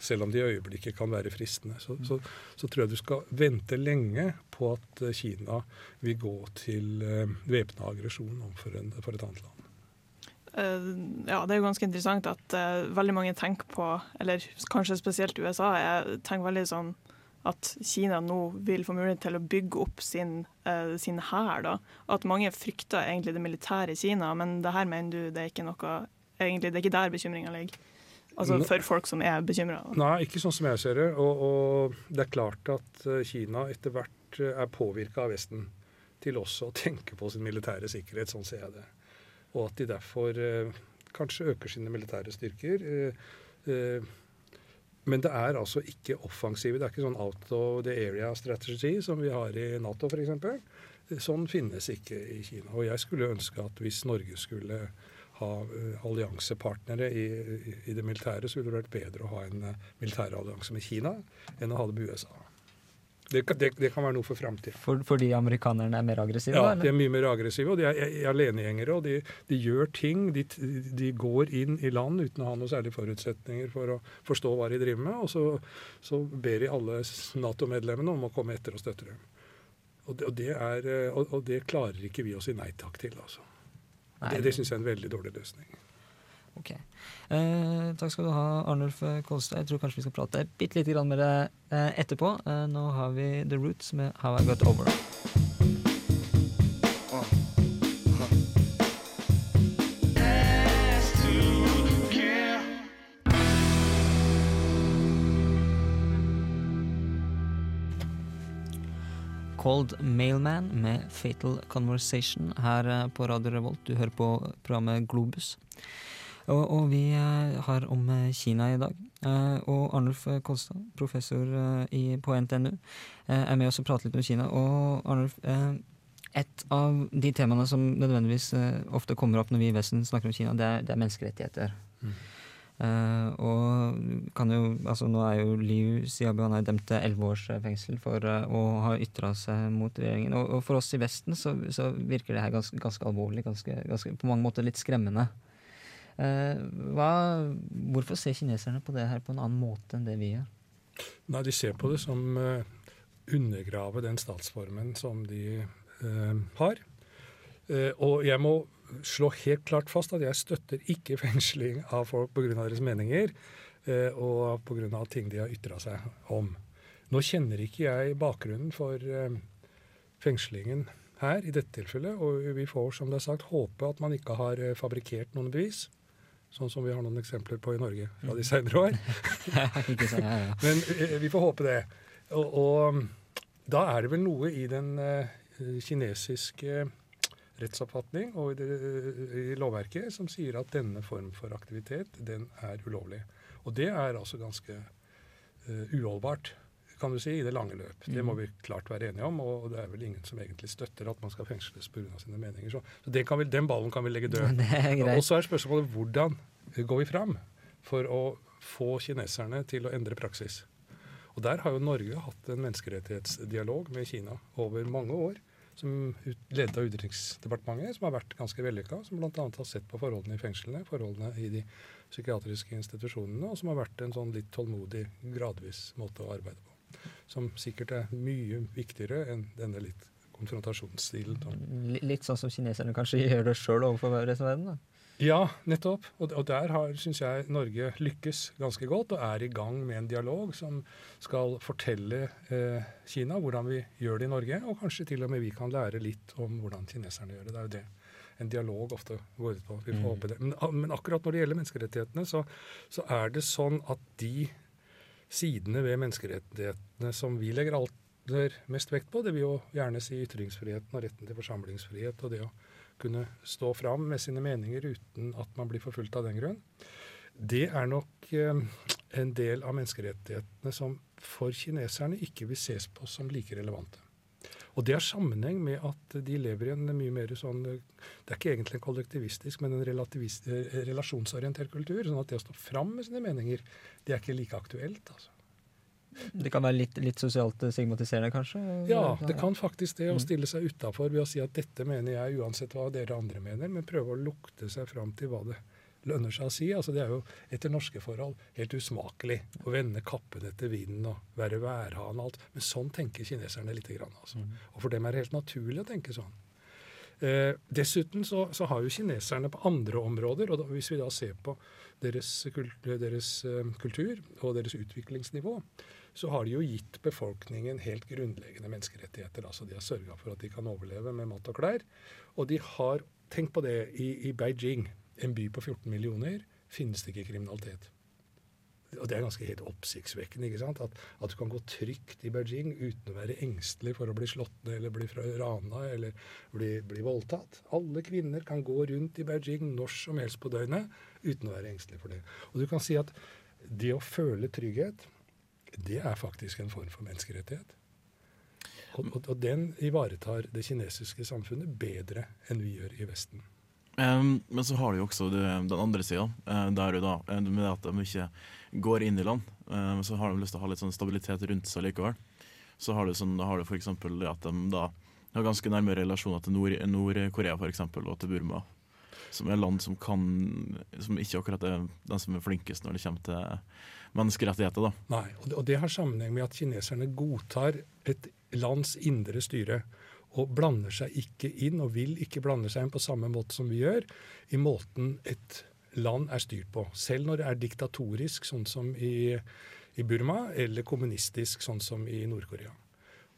[0.03, 2.17] Selv om det i øyeblikket kan være fristende, så, så,
[2.59, 5.61] så tror jeg du skal vente lenge på at eh, Kina
[6.03, 9.69] vil gå til uh, væpna aggresjon overfor for et annet land.
[10.53, 10.89] Eh,
[11.27, 13.87] ja, det er jo ganske interessant at eh, veldig mange tenker på,
[14.21, 16.91] eller kanskje spesielt USA, jeg tenker veldig sånn
[17.49, 21.65] at Kina nå vil få mulighet til å bygge opp sin, uh, hær.
[22.07, 25.65] At mange frykter egentlig det militære Kina, men det her mener du det er ikke
[25.67, 25.95] noe
[26.47, 27.77] egentlig, Det er ikke der bekymringa ligger?
[28.33, 29.83] Altså for folk som er bekymra?
[29.99, 31.09] Nei, ikke sånn som jeg ser det.
[31.21, 35.67] Og, og det er klart at eh, Kina etter hvert eh, er påvirka av Vesten
[36.23, 38.87] til også å tenke på sin militære sikkerhet, sånn ser jeg det.
[39.53, 40.81] Og at de derfor eh,
[41.13, 42.87] kanskje øker sine militære styrker.
[42.93, 43.23] Eh,
[43.69, 44.11] eh,
[45.05, 46.79] men det er altså ikke offensive.
[46.79, 51.19] Det er ikke sånn out of the area strategy som vi har i Nato f.eks.
[51.21, 52.71] Sånn finnes ikke i Kina.
[52.71, 54.85] Og jeg skulle ønske at hvis Norge skulle
[55.43, 57.27] ha eh, alliansepartnere i,
[57.83, 61.13] i, det militære, så ville det vært bedre å ha en uh, militærallianse med Kina
[61.59, 62.33] enn å ha det med USA.
[63.33, 64.77] Det, det, det kan være noe for framtida.
[64.77, 66.53] For, fordi amerikanerne er mer aggressive?
[66.57, 68.97] Ja, da, de er mye mer aggressive, og de er, er alenegjengere.
[68.97, 69.15] Og de,
[69.49, 70.27] de gjør ting.
[70.35, 70.43] De,
[71.01, 74.69] de går inn i land uten å ha noen særlige forutsetninger for å forstå hva
[74.73, 75.15] de driver med.
[75.25, 75.45] Og så,
[76.03, 76.99] så ber de alle
[77.41, 79.23] Nato-medlemmene om å komme etter og støtte dem.
[80.03, 82.69] Og det, og, det er, eh, og, og det klarer ikke vi å si nei
[82.77, 83.41] takk til, altså.
[84.31, 85.67] Det, det syns jeg er en veldig dårlig løsning.
[86.59, 86.71] Ok.
[87.33, 89.63] Eh, takk skal du ha, Arnulf Kolstad.
[89.63, 92.35] Jeg tror kanskje vi skal prate bitte lite grann med deg eh, etterpå.
[92.45, 94.91] Eh, nå har vi The Roots med How I Got Over.
[109.63, 113.79] Called Mailman med Fatal Conversation her eh, på Radio Revolt.
[113.87, 114.27] Du hører på
[114.63, 115.57] programmet Globus.
[116.47, 118.91] Og, og vi eh, har om eh, Kina i dag.
[119.71, 121.47] Og Arnulf Kolstad, professor
[121.95, 122.73] i, på NTNU,
[123.31, 124.49] er med oss og prater litt om Kina.
[124.51, 125.37] Og Arnulf,
[126.35, 128.49] et av de temaene som nødvendigvis
[128.91, 131.77] ofte kommer opp når vi i Vesten snakker om Kina, det er, det er menneskerettigheter.
[132.81, 137.29] Eh, og kan jo, altså Nå er jo Liu Xiaobo han er dømt til elleve
[137.29, 140.33] års eh, fengsel for uh, å ha ytra seg mot regjeringen.
[140.39, 143.77] Og, og for oss i Vesten så, så virker det her ganske, ganske alvorlig, ganske,
[143.89, 145.27] ganske, på mange måter litt skremmende.
[146.17, 146.57] Uh,
[146.97, 147.11] hva,
[147.93, 150.49] hvorfor ser kineserne på det her på en annen måte enn det vi gjør?
[151.33, 152.65] Nei, De ser på det som uh,
[153.33, 155.61] undergrave den statsformen som de
[156.01, 156.81] uh, har.
[157.69, 158.63] Uh, og jeg må
[159.07, 162.53] slå helt klart fast at jeg støtter ikke fengsling av folk pga.
[162.55, 163.33] deres meninger
[163.85, 165.05] eh, og pga.
[165.09, 166.53] ting de har ytra seg om.
[167.13, 168.97] Nå kjenner ikke jeg bakgrunnen for
[170.23, 170.87] fengslingen
[171.21, 174.33] her i dette tilfellet, og vi får som det er sagt håpe at man ikke
[174.39, 175.85] har fabrikkert noen bevis.
[176.53, 178.43] Sånn som vi har noen eksempler på i Norge fra de
[178.77, 178.97] år.
[179.49, 180.57] Sant, ja, ja.
[180.65, 181.79] Men eh, vi får håpe det.
[182.37, 182.99] Og, og
[183.73, 185.31] da er det vel noe i den eh,
[185.81, 186.83] kinesiske
[187.61, 188.67] rettsoppfatning og i,
[189.53, 193.21] i lovverket som sier at denne form for aktivitet, den er ulovlig.
[193.63, 196.53] Og det er altså ganske uh, uholdbart,
[197.03, 198.05] kan du si, i det lange løp.
[198.07, 201.09] Det må vi klart være enige om, og det er vel ingen som egentlig støtter
[201.11, 202.05] at man skal fengsles pga.
[202.21, 202.71] sine meninger.
[202.71, 204.61] Så, så vi, den ballen kan vi legge død.
[205.17, 206.37] Og så er spørsmålet hvordan
[206.77, 207.35] går vi fram
[207.83, 208.21] for å
[208.63, 210.63] få kineserne til å endre praksis.
[211.35, 215.41] Og Der har jo Norge hatt en menneskerettighetsdialog med Kina over mange år,
[215.79, 216.13] som
[216.53, 219.01] ledet av Utenriksdepartementet, som har vært ganske vellykka.
[219.07, 219.31] Som bl.a.
[219.57, 221.63] har sett på forholdene i fengslene, forholdene i de
[222.11, 227.03] psykiatriske institusjonene, og som har vært en sånn litt tålmodig, gradvis måte å arbeide på.
[227.29, 231.99] Som sikkert er mye viktigere enn denne litt konfrontasjonsstilen.
[232.03, 234.73] Litt sånn som kineserne kanskje gjør det sjøl overfor resten av verden?
[234.73, 234.92] da.
[235.21, 236.07] Ja, nettopp.
[236.17, 239.99] Og, og der har, syns jeg, Norge lykkes ganske godt og er i gang med
[239.99, 240.81] en dialog som
[241.21, 245.43] skal fortelle eh, Kina hvordan vi gjør det i Norge, og kanskje til og med
[245.43, 247.53] vi kan lære litt om hvordan kineserne gjør det.
[247.53, 247.85] Det er jo det
[248.41, 249.79] en dialog ofte går ut på.
[249.85, 250.39] Vi får håpe det.
[250.41, 252.43] Men, men akkurat når det gjelder menneskerettighetene, så,
[252.91, 254.47] så er det sånn at de
[255.33, 257.99] sidene ved menneskerettighetene som vi legger alt
[258.71, 262.39] mest vekt på, det vil jo gjerne si ytringsfriheten og retten til forsamlingsfrihet og det
[262.45, 262.51] å
[263.01, 266.59] kunne stå fram med sine meninger uten at man blir forfulgt av den grunn,
[267.33, 268.63] det er nok eh,
[269.19, 274.01] en del av menneskerettighetene som for kineserne ikke vil ses på som like relevante.
[274.73, 278.39] Og det har sammenheng med at de lever i en mye mer sånn Det er
[278.39, 282.01] ikke egentlig en kollektivistisk, men en eh, relasjonsorientert kultur.
[282.05, 283.61] Sånn at det å stå fram med sine meninger,
[284.03, 285.13] det er ikke like aktuelt.
[285.13, 285.29] altså.
[286.33, 288.61] Det kan være litt, litt sosialt stigmatiserende, kanskje?
[288.89, 292.17] Ja, det kan faktisk det å stille seg utafor ved å si at dette mener
[292.17, 295.59] jeg uansett hva dere andre mener, men prøve å lukte seg fram til hva det
[296.09, 296.69] lønner seg å si.
[296.75, 297.21] Altså Det er jo
[297.53, 302.41] etter norske forhold helt usmakelig å vende kappen etter vinden og være værhane og alt.
[302.55, 304.13] Men sånn tenker kineserne lite grann.
[304.21, 304.43] Altså.
[304.73, 306.33] Og for dem er det helt naturlig å tenke sånn.
[307.23, 311.07] Eh, dessuten så, så har jo kineserne på andre områder, og da, hvis vi da
[311.13, 311.55] ser på
[312.03, 312.29] deres,
[312.83, 315.53] deres eh, kultur og deres utviklingsnivå,
[316.13, 319.47] så har de jo gitt befolkningen helt grunnleggende menneskerettigheter.
[319.49, 321.85] Altså de har sørga for at de kan overleve med mat og klær.
[322.37, 324.85] Og de har Tenk på det, i, i Beijing,
[325.25, 327.87] en by på 14 millioner, finnes det ikke kriminalitet.
[328.99, 330.47] Og det er ganske helt oppsiktsvekkende.
[330.47, 330.81] ikke sant?
[330.83, 330.93] At,
[331.23, 334.53] at du kan gå trygt i Beijing uten å være engstelig for å bli slått
[334.67, 335.07] ned eller bli
[335.41, 336.13] rana eller
[336.53, 337.63] bli, bli voldtatt.
[337.73, 340.93] Alle kvinner kan gå rundt i Beijing når som helst på døgnet
[341.23, 342.21] uten å være engstelig for det.
[342.51, 343.09] Og du kan si at
[343.65, 345.07] det å føle trygghet,
[345.77, 347.73] det er faktisk en form for menneskerettighet.
[348.93, 353.41] Og, og, og den ivaretar det kinesiske samfunnet bedre enn vi gjør i Vesten.
[353.97, 357.19] Um, men så har du jo også det, den andre sida, uh, der du da,
[357.29, 358.27] eh, med at de ikke
[358.81, 359.41] går inn i land.
[359.69, 362.15] eh, så har de lyst til å ha litt sånn stabilitet rundt seg likevel.
[362.81, 363.85] Så har du sånn, da har du f.eks.
[363.85, 364.87] det at de da
[365.33, 368.63] har ganske nærme relasjoner til Nord- Nord-Korea for eksempel, og til Burma.
[369.33, 373.03] Som er land som kan Som ikke akkurat er den som er flinkest når det
[373.03, 373.69] kommer til
[374.17, 374.89] menneskerettigheter.
[374.89, 374.93] da.
[375.13, 379.83] Nei, og det, og det har sammenheng med at kineserne godtar et lands indre styre.
[380.33, 383.69] Og blander seg ikke inn, og vil ikke blande seg inn på samme måte som
[383.69, 384.05] vi gjør,
[384.49, 385.61] i måten et
[385.93, 386.87] land er styrt på.
[386.97, 392.23] Selv når det er diktatorisk, sånn som i, i Burma, eller kommunistisk, sånn som i
[392.29, 392.73] Nord-Korea.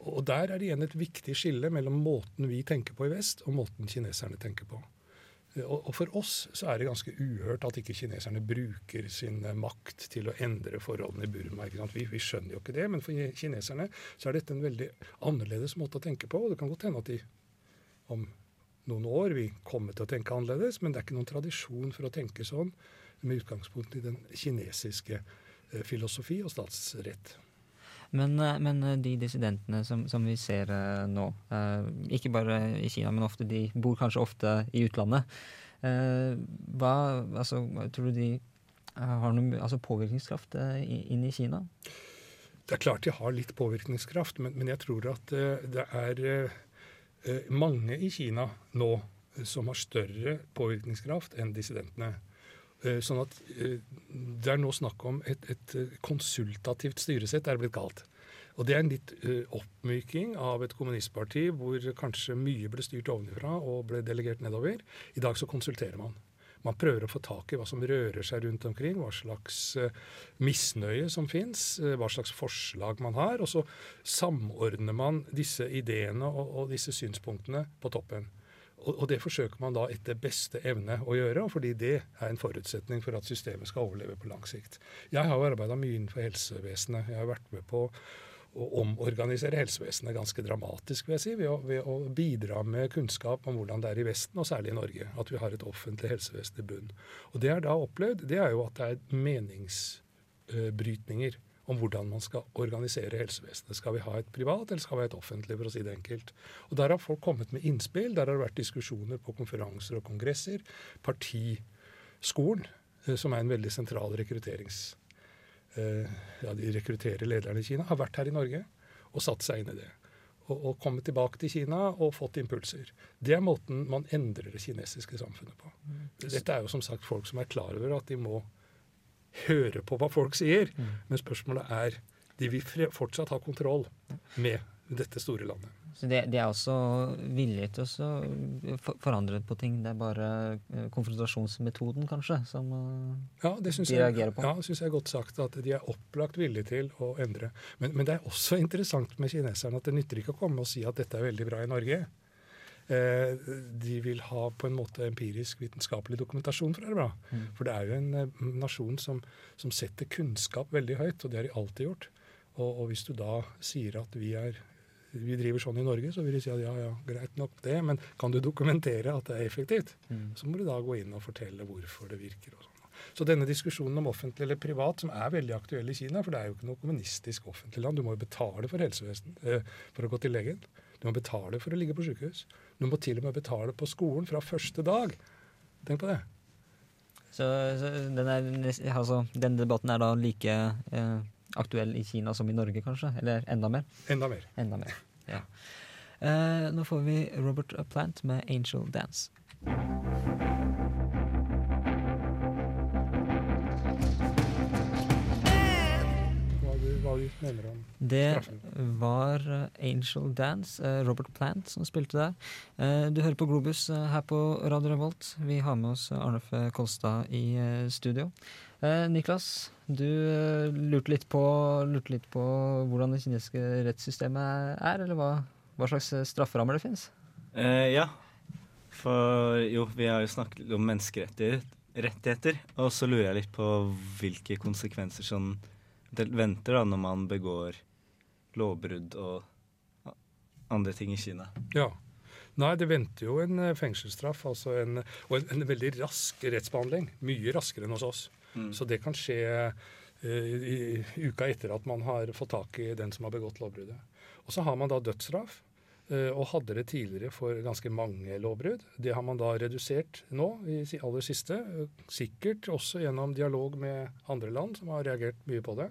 [0.06, 3.42] Og der er det igjen et viktig skille mellom måten vi tenker på i vest,
[3.46, 4.80] og måten kineserne tenker på.
[5.64, 9.56] Og, og for oss så er det ganske uhørt at ikke kineserne bruker sin eh,
[9.56, 11.68] makt til å endre forholdene i Burma.
[11.94, 14.90] Vi, vi skjønner jo ikke det, men for kineserne så er dette en veldig
[15.28, 16.42] annerledes måte å tenke på.
[16.42, 17.20] og Det kan godt hende at de
[18.12, 18.26] om
[18.86, 22.06] noen år vil komme til å tenke annerledes, men det er ikke noen tradisjon for
[22.06, 22.70] å tenke sånn
[23.26, 27.36] med utgangspunkt i den kinesiske eh, filosofi og statsrett.
[28.10, 31.28] Men, eh, men eh, de dissidentene som, som vi ser eh, nå,
[32.12, 35.38] ikke bare i Kina, men ofte de bor kanskje ofte i utlandet.
[35.86, 36.92] Hva
[37.36, 37.60] altså,
[37.94, 38.28] tror du de
[38.96, 41.60] har noen altså, påvirkningskraft inn i Kina?
[42.66, 46.22] Det er klart de har litt påvirkningskraft, men, men jeg tror at det er
[47.52, 48.48] mange i Kina
[48.80, 48.90] nå
[49.46, 52.14] som har større påvirkningskraft enn dissidentene.
[52.84, 53.78] Eh, Sånn at eh,
[54.10, 58.04] Det er nå snakk om et, et eh, konsultativt styresett, er blitt kalt.
[58.56, 59.10] Og Det er en litt
[59.52, 64.80] oppmyking av et kommunistparti hvor kanskje mye ble styrt ovenfra og ble delegert nedover.
[65.12, 66.14] I dag så konsulterer man.
[66.64, 69.76] Man prøver å få tak i hva som rører seg rundt omkring, hva slags
[70.40, 71.66] misnøye som fins,
[72.00, 73.44] hva slags forslag man har.
[73.44, 73.66] Og så
[74.00, 78.24] samordner man disse ideene og, og disse synspunktene på toppen.
[78.86, 82.40] Og, og det forsøker man da etter beste evne å gjøre, fordi det er en
[82.40, 84.72] forutsetning for at systemet skal overleve på lang sikt.
[85.14, 87.10] Jeg har jo arbeida mye innenfor helsevesenet.
[87.10, 87.80] Jeg har vært med på
[88.56, 93.40] å omorganisere helsevesenet ganske dramatisk, vil jeg si, ved å, ved å bidra med kunnskap
[93.50, 95.04] om hvordan det er i Vesten, og særlig i Norge.
[95.20, 96.88] At vi har et offentlig helsevesen i bunn.
[97.32, 101.32] Og det jeg har da opplevd, det er jo at det er meningsbrytninger
[101.66, 103.74] om hvordan man skal organisere helsevesenet.
[103.78, 105.96] Skal vi ha et privat, eller skal vi ha et offentlig, for å si det
[105.96, 106.32] enkelt.
[106.70, 108.14] Og Der har folk kommet med innspill.
[108.14, 110.62] Der har det vært diskusjoner på konferanser og kongresser.
[111.02, 112.66] Partiskolen,
[113.06, 114.96] eh, som er en veldig sentral rekrutterings...
[115.76, 116.06] eh,
[116.42, 118.64] Ja, de rekrutterer lederne i Kina, har vært her i Norge
[119.12, 119.88] og satt seg inn i det.
[120.46, 122.92] Og, og kommet tilbake til Kina og fått impulser.
[123.18, 125.72] Det er måten man endrer det kinesiske samfunnet på.
[126.22, 128.44] Dette er jo som sagt folk som er klar over at de må
[129.46, 130.72] høre på hva folk sier.
[131.10, 131.98] Men spørsmålet er
[132.36, 133.86] de vil fortsatt ha kontroll
[134.36, 134.60] med
[134.92, 135.72] dette store landet.
[135.96, 136.74] Så de, de er også
[137.32, 139.78] villige til å forandre på ting.
[139.80, 144.44] Det er bare eh, konfrontasjonsmetoden, kanskje, som eh, Ja, de reagerer på.
[144.44, 147.48] ja, det synes jeg er godt sagt, at de er opplagt villige til å endre.
[147.80, 150.68] Men, men det er også interessant med kineserne at det nytter ikke å komme og
[150.68, 152.02] si at dette er veldig bra i Norge.
[152.86, 153.48] Eh,
[153.82, 157.08] de vil ha på en måte empirisk vitenskapelig dokumentasjon for det bra.
[157.32, 157.48] Mm.
[157.58, 159.18] For det er jo en eh, nasjon som,
[159.58, 162.08] som setter kunnskap veldig høyt, og det har de alltid gjort.
[162.56, 164.62] Og, og hvis du da sier at vi er
[165.16, 167.76] vi driver sånn i Norge, så vil de si at ja, ja, greit nok det,
[167.88, 169.94] men kan du dokumentere at det er effektivt?
[170.10, 170.34] Mm.
[170.36, 172.52] Så må du da gå inn og fortelle hvorfor det virker.
[172.52, 172.76] og sånn.
[173.16, 176.40] Så denne diskusjonen om offentlig eller privat, som er veldig aktuell i Kina, for det
[176.40, 180.06] er jo ikke noe kommunistisk offentlig land, du må jo betale for helsevesen eh, for
[180.06, 180.60] å gå til legen.
[181.00, 182.46] Du må betale for å ligge på sykehus.
[182.80, 185.14] Du må til og med betale på skolen fra første dag.
[185.86, 186.18] Tenk på det.
[187.30, 187.46] Så,
[187.80, 188.46] så den, er,
[188.96, 190.54] altså, den debatten er da like
[190.92, 191.16] eh,
[191.60, 193.12] aktuell i Kina som i Norge, kanskje?
[193.20, 193.84] Eller enda mer?
[194.12, 194.46] Enda mer.
[194.56, 194.96] Enda mer,
[195.28, 195.42] ja.
[196.20, 200.55] Eh, nå får vi Robert Plant med 'Angel Dance'.
[207.06, 208.60] Hva du, mener om Det straffen.
[208.98, 212.34] var eh, Angel Dance, eh, Robert Plant, som spilte der.
[212.82, 215.34] Eh, Du hører på Globus her på Radio Revolt.
[215.46, 217.44] Vi har med oss Arnulf Kolstad i
[217.94, 218.30] studio.
[218.82, 220.04] Eh, Niklas, du
[220.74, 221.40] lurte litt, på,
[221.88, 222.42] lurte litt på
[222.90, 225.30] hvordan det kinesiske rettssystemet er, eller hva,
[225.78, 227.06] hva slags strafferammer det finnes?
[227.54, 228.08] Eh, ja.
[228.96, 231.64] For jo, vi har jo snakket om menneskerettigheter,
[231.96, 233.66] rettigheter, og så lurer jeg litt på
[234.20, 235.72] hvilke konsekvenser som eventuelt
[236.10, 237.78] venter da når man begår
[238.56, 240.12] lovbrudd og
[240.72, 241.48] andre ting i Kina.
[241.74, 241.90] Ja.
[242.56, 247.10] Nei, det venter jo en eh, fengselsstraff, altså en, og en, en veldig rask rettsbehandling.
[247.28, 248.22] Mye raskere enn hos oss.
[248.54, 248.70] Mm.
[248.72, 250.78] Så det kan skje eh, i,
[251.28, 254.00] uka etter at man har fått tak i den som har begått lovbruddet.
[254.46, 255.60] Og så har man da dødsstraff,
[256.30, 258.84] og hadde det tidligere for ganske mange lovbrudd.
[259.02, 261.56] Det har man da redusert nå, i aller siste.
[261.58, 265.90] eh, Sikkert også gjennom dialog med andre land som har reagert mye på det.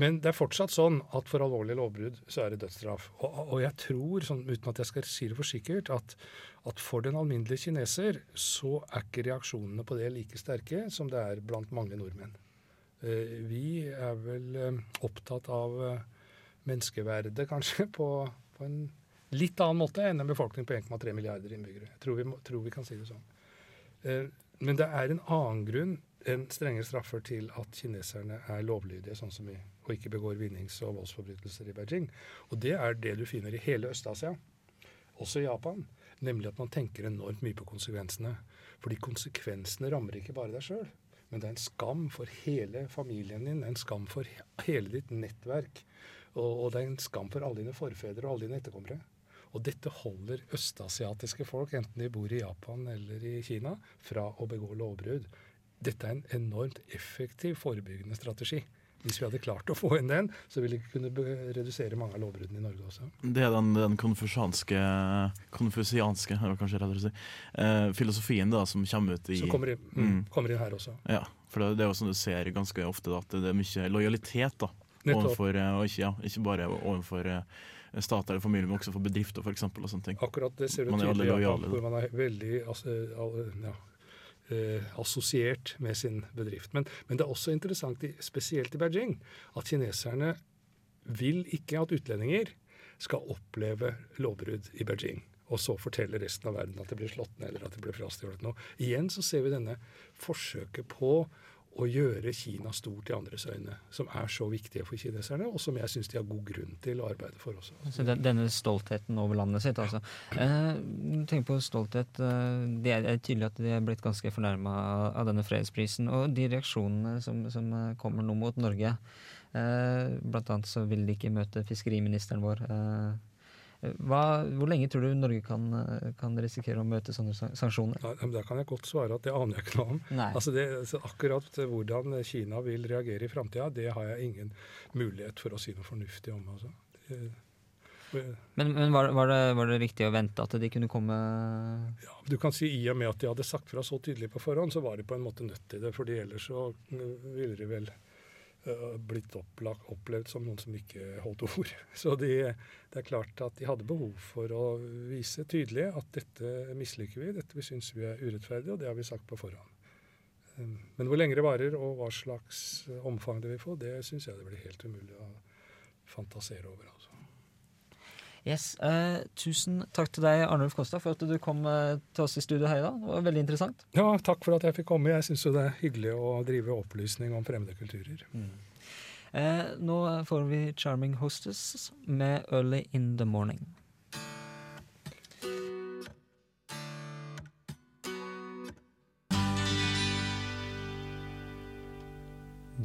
[0.00, 3.10] Men det er fortsatt sånn at for alvorlige lovbrudd så er det dødsstraff.
[3.20, 6.14] Og, og jeg tror, sånn, uten at jeg skal si det for sikkert, at,
[6.64, 11.20] at for den alminnelige kineser så er ikke reaksjonene på det like sterke som det
[11.20, 12.32] er blant mange nordmenn.
[13.04, 16.02] Eh, vi er vel eh, opptatt av eh,
[16.70, 18.08] menneskeverdet, kanskje, på,
[18.56, 18.80] på en
[19.32, 21.90] litt annen måte enn en befolkning på 1,3 milliarder innbyggere.
[21.94, 23.22] Jeg tror vi, må, tror vi kan si det sånn.
[24.02, 24.26] Eh,
[24.62, 25.94] men det er en annen grunn
[26.28, 30.78] enn strenge straffer til at kineserne er lovlydige, sånn som vi, og ikke begår vinnings-
[30.86, 32.08] og voldsforbrytelser i Beijing.
[32.50, 34.36] Og det er det du finner i hele Øst-Asia,
[35.22, 35.82] også i Japan.
[36.22, 38.36] Nemlig at man tenker enormt mye på konsekvensene.
[38.82, 40.86] Fordi konsekvensene rammer ikke bare deg sjøl,
[41.30, 44.28] men det er en skam for hele familien din, det er en skam for
[44.66, 45.82] hele ditt nettverk.
[46.36, 49.00] Og, og det er en skam for alle dine forfedre og alle dine etterkommere.
[49.52, 53.74] Og dette holder østasiatiske folk, enten de bor i Japan eller i Kina,
[54.04, 55.26] fra å begå lovbrudd.
[55.82, 58.62] Dette er en enormt effektiv forebyggende strategi.
[59.02, 61.10] Hvis vi hadde klart å få inn den, så ville vi kunne
[61.56, 63.08] redusere mange av lovbruddene i Norge også.
[63.24, 64.78] Det er den, den konfusianske,
[65.56, 66.38] Konfusianske,
[67.02, 67.12] si.
[67.64, 70.94] Eh, filosofien da, som kommer ut i Som kommer inn, mm, kommer inn her også.
[71.10, 73.58] Ja, for det, det er jo sånn du ser ganske ofte, da, at det er
[73.58, 74.70] mye lojalitet da,
[75.10, 77.62] overfor, eh, og ikke, ja, ikke bare overfor eh,
[78.00, 80.20] stat eller familie, men også for bedrifter for eksempel, og sånne ting.
[80.24, 82.94] Akkurat det ser du tydelig i Japan, hvor man er veldig altså,
[83.66, 83.74] ja,
[84.54, 86.72] eh, assosiert med sin bedrift.
[86.76, 89.18] Men, men det er også interessant, spesielt i Beijing,
[89.58, 90.34] at kineserne
[91.04, 92.54] vil ikke at utlendinger
[93.02, 95.22] skal oppleve lovbrudd i Beijing.
[95.52, 97.96] Og så fortelle resten av verden at det blir slått ned eller at det blir
[97.96, 98.56] frastjålet noe.
[98.80, 99.76] Igjen så ser vi denne
[100.22, 101.26] forsøket på
[101.80, 105.76] å gjøre Kina stort i andres øyne, som er så viktige for kineserne, og som
[105.80, 107.76] jeg syns de har god grunn til å arbeide for også.
[107.94, 110.02] Så den, denne stoltheten over landet sitt, altså.
[110.36, 110.72] Eh,
[111.30, 112.20] tenk på stolthet.
[112.20, 116.10] Eh, det er, tydelig at de er blitt ganske fornærma av, av denne fredsprisen.
[116.12, 118.96] Og de reaksjonene som, som eh, kommer nå mot Norge.
[119.52, 122.64] Eh, blant annet så vil de ikke møte fiskeriministeren vår.
[122.68, 123.31] Eh,
[123.82, 127.98] hva, hvor lenge tror du Norge kan, eh, kan risikere å møte sånne sanksjoner?
[128.04, 130.02] Ja, men Da kan jeg godt svare at det aner jeg ikke noe om.
[130.28, 134.52] Altså det, så akkurat hvordan Kina vil reagere i framtida, det har jeg ingen
[134.94, 136.44] mulighet for å si noe fornuftig om.
[136.54, 136.70] Altså.
[137.08, 137.18] Det,
[138.54, 141.14] Men, men var, var, det, var det riktig å vente at de kunne komme
[142.04, 144.42] Ja, du kan si I og med at de hadde sagt fra så tydelig på
[144.42, 145.94] forhånd, så var de på en måte nødt til det.
[145.96, 147.88] fordi ellers så mm, ville de vel
[149.10, 151.72] blitt opplagt, opplevd som noen som ikke holdt ord.
[152.02, 152.30] Så de,
[152.92, 154.64] det er klart at de hadde behov for å
[155.10, 158.98] vise tydelig at dette misliker vi, dette vi syns vi er urettferdig, og det har
[158.98, 159.68] vi sagt på forhånd.
[160.58, 163.94] Um, Men hvor lenge det varer, og hva slags øh, omfang det vil få, det
[164.04, 165.30] syns jeg det blir helt umulig å
[166.12, 166.90] fantasere over.
[166.92, 167.11] altså.
[168.44, 172.34] Yes, eh, Tusen takk til deg, Arnulf Kosta, for at du kom eh, til oss
[172.40, 172.96] i studio her i dag.
[172.98, 173.84] Det var veldig interessant.
[173.94, 175.12] Ja, takk for at jeg fikk komme.
[175.14, 178.24] Jeg syns jo det er hyggelig å drive opplysning om fremmede kulturer.
[179.32, 183.62] Eh, nå får vi Charming Hostess med Early in the Morning.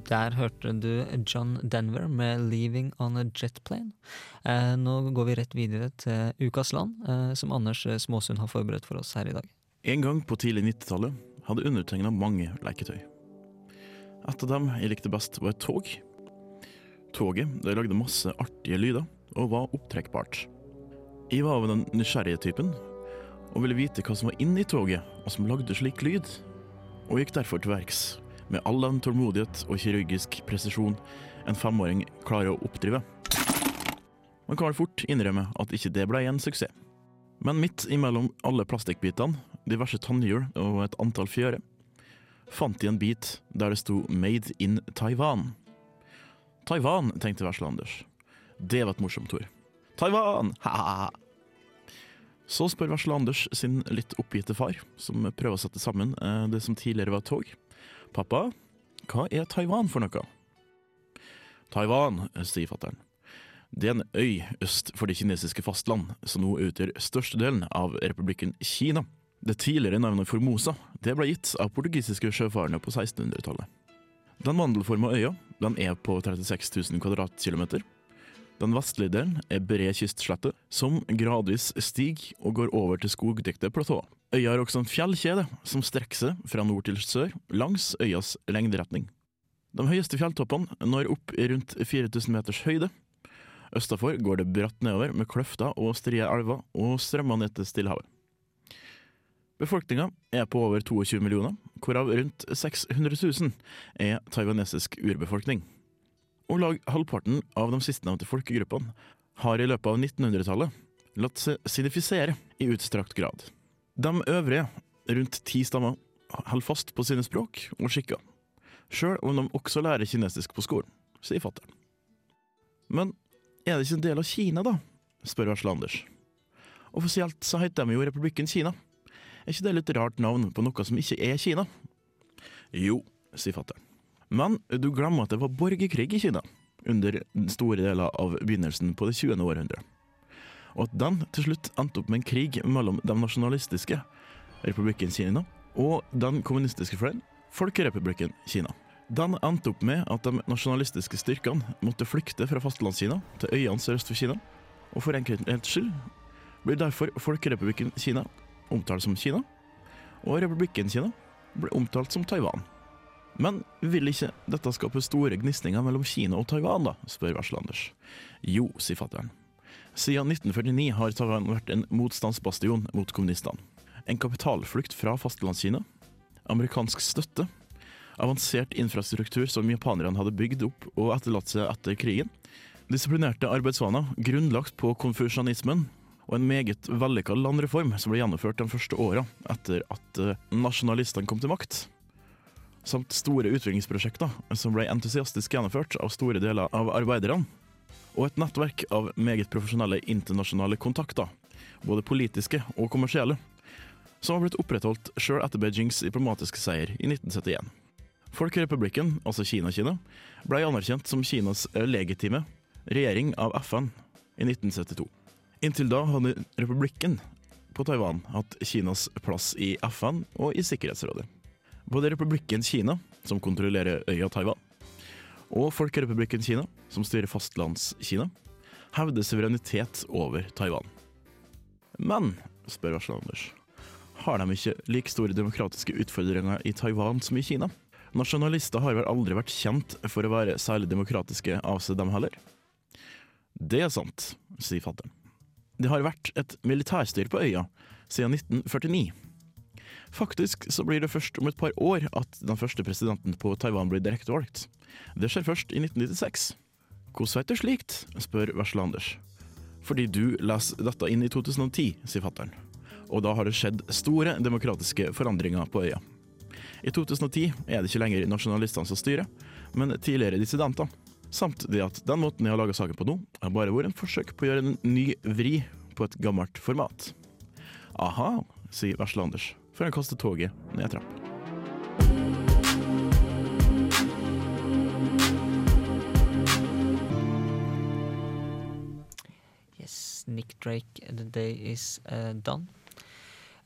[0.06, 3.92] Der hørte du John Denver med 'Leaving on a Jet Plane'.
[4.46, 8.86] Eh, nå går vi rett videre til Ukas land, eh, som Anders Småsund har forberedt
[8.86, 9.48] for oss her i dag.
[9.84, 11.14] En gang på tidlig 90-tallet
[11.48, 13.00] hadde undertegna mange leketøy.
[14.28, 15.88] Et av dem jeg likte best, var et tog.
[17.14, 20.48] Toget det lagde masse artige lyder og var opptrekkbart.
[21.32, 22.74] Jeg var av den nysgjerrige typen
[23.54, 26.28] og ville vite hva som var inni toget og som lagde slik lyd,
[27.08, 28.20] og gikk derfor til verks
[28.54, 30.98] med all den tålmodighet og kirurgisk presisjon
[31.48, 33.02] en femåring klarer å oppdrive.
[34.48, 36.72] Man kan fort innrømme at ikke det ble en suksess.
[37.44, 39.38] Men midt imellom alle plastikkbitene,
[39.70, 41.62] diverse tannhjul og et antall fjører,
[42.50, 45.54] fant de en bit der det sto 'Made in Taiwan'.
[46.66, 48.04] Taiwan, tenkte Vesle-Anders.
[48.58, 49.48] Det var et morsomt ord.
[49.98, 50.56] Taiwan!
[50.66, 51.12] Ha-ha!
[52.48, 56.76] Så spør Vesle-Anders sin litt oppgitte far, som prøver å sette sammen eh, det som
[56.76, 57.54] tidligere var et tog.
[58.14, 58.48] Pappa,
[59.08, 60.24] hva er Taiwan for noe?
[61.74, 63.00] Taiwan, sier fatteren.
[63.72, 68.56] Det er en øy øst for det kinesiske fastland, som nå utgjør størstedelen av republikken
[68.64, 69.04] Kina.
[69.44, 73.68] Det tidligere navnet Formosa det ble gitt av portugisiske sjøfarende på 1600-tallet.
[74.46, 77.84] Den mandelforma øya den er på 36 000 kvadratkilometer.
[78.58, 84.08] Den vestlige delen er bred kystslette, som gradvis stiger og går over til skogdekte platåer.
[84.36, 89.06] Øya har også en fjellkjede som strekker seg fra nord til sør langs øyas lengderetning.
[89.72, 92.90] De høyeste fjelltoppene når opp i rundt 4000 meters høyde.
[93.76, 98.04] Østafor går det bratt nedover med kløfter og strie elver og strømmer ned til Stillehavet.
[99.58, 103.52] Befolkninga er på over 22 millioner, hvorav rundt 600 000
[104.04, 105.64] er taiwanesisk urbefolkning.
[106.52, 108.92] Om lag halvparten av de sistnevnte folkegruppene
[109.44, 110.84] har i løpet av 1900-tallet
[111.18, 113.48] latt seg sinifisere i utstrakt grad.
[113.98, 114.68] De øvrige,
[115.10, 115.96] rundt ti stammer,
[116.30, 118.20] holder fast på sine språk og skikker,
[118.94, 120.90] sjøl om de også lærer kinesisk på skolen,
[121.26, 121.72] sier fattern.
[122.94, 123.16] Men
[123.66, 124.78] er det ikke en del av Kina, da?
[125.28, 125.98] spør Vesle Anders.
[126.94, 128.72] Offisielt så heter de jo Republikken Kina.
[129.44, 131.66] Er ikke det litt rart navn på noe som ikke er Kina?
[132.72, 133.02] Jo,
[133.36, 133.82] sier fattern.
[134.30, 136.44] Men du glemmer at det var borgerkrig i Kina
[136.88, 137.18] under
[137.52, 139.42] store deler av begynnelsen på det 20.
[139.44, 139.82] århundre.
[140.78, 143.98] Og at den til slutt endte opp med en krig mellom de nasjonalistiske,
[144.64, 145.44] republikken Kina,
[145.78, 147.24] og den kommunistiske fløyen,
[147.54, 148.70] Folkerepublikken Kina.
[149.10, 154.12] Den endte opp med at de nasjonalistiske styrkene måtte flykte fra fastlandskina til øyene sørøst
[154.12, 154.38] for Kina,
[154.94, 155.92] og for enkelhets skyld
[156.66, 158.26] blir derfor Folkerepublikken Kina
[158.74, 159.42] omtalt som Kina,
[160.28, 161.10] og Republikken Kina
[161.56, 162.62] blir omtalt som Taiwan.
[163.40, 167.92] Men vil ikke dette skape store gnisninger mellom Kina og Taiwan, da, spør Verslanders.
[168.42, 169.30] Jo, sier fatteren.
[169.98, 173.58] Siden 1949 har Taiwan vært en motstandsbastion mot kommunistene.
[174.06, 175.82] En kapitalflukt fra fastlandskina,
[176.54, 177.48] amerikansk støtte,
[178.22, 182.30] avansert infrastruktur som japanerne hadde bygd opp og etterlatt seg etter krigen,
[182.94, 185.88] disiplinerte arbeidsvaner grunnlagt på konfusjonismen,
[186.28, 191.28] og en meget vellykka landreform som ble gjennomført de første åra etter at eh, nasjonalistene
[191.28, 191.86] kom til makt
[192.88, 197.46] samt store utviklingsprosjekter som ble entusiastisk gjennomført av store deler av arbeiderne,
[198.18, 201.30] og et nettverk av meget profesjonelle internasjonale kontakter,
[201.86, 203.38] både politiske og kommersielle,
[204.20, 207.70] som har blitt opprettholdt sjøl etter Beijings diplomatiske seier i 1971.
[208.38, 209.96] Folkerepublikken, altså Kina-Kina,
[210.50, 212.44] ble anerkjent som Kinas legitime
[212.90, 213.90] regjering av FN
[214.38, 215.08] i 1972.
[215.66, 217.18] Inntil da hadde republikken
[217.78, 221.26] på Taiwan hatt Kinas plass i FN og i Sikkerhetsrådet.
[221.88, 224.60] Både Republikken Kina, som kontrollerer øya Taiwan,
[225.54, 228.28] og Folkerepublikken Kina, som styrer fastlandskina,
[228.98, 230.86] hevder suverenitet over Taiwan.
[231.98, 232.36] Men,
[232.70, 233.48] spør Varsel Anders,
[234.26, 237.70] har de ikke like store demokratiske utfordringer i Taiwan som i Kina?
[238.18, 242.34] Nasjonalister har vel aldri vært kjent for å være særlig demokratiske av seg, dem heller?
[243.58, 245.12] Det er sant, sier fattern.
[245.78, 247.68] Det har vært et militærstyre på øya
[248.10, 249.27] siden 1949.
[250.12, 253.90] Faktisk så blir det først om et par år at den første presidenten på Taiwan
[253.92, 254.68] blir direkte valgt.
[255.18, 256.54] Det skjer først i 1996.
[257.18, 259.16] Hvordan veit du slikt, spør vesle Anders.
[259.88, 262.54] Fordi du leser dette inn i 2010, sier fatteren.
[263.08, 266.00] Og da har det skjedd store demokratiske forandringer på øya.
[266.84, 269.26] I 2010 er det ikke lenger nasjonalistene som styrer,
[269.74, 270.90] men tidligere dissidenter.
[271.34, 273.98] Samt det at den måten jeg har laga saken på nå, har bare vært en
[273.98, 275.60] forsøk på å gjøre en ny vri
[275.98, 277.12] på et gammelt format.
[277.98, 278.36] Aha,
[278.72, 281.06] sier vesle Anders før han kaster toget ned trapp.
[289.78, 292.66] Yes, Nick Drake, The Day Is uh, Done.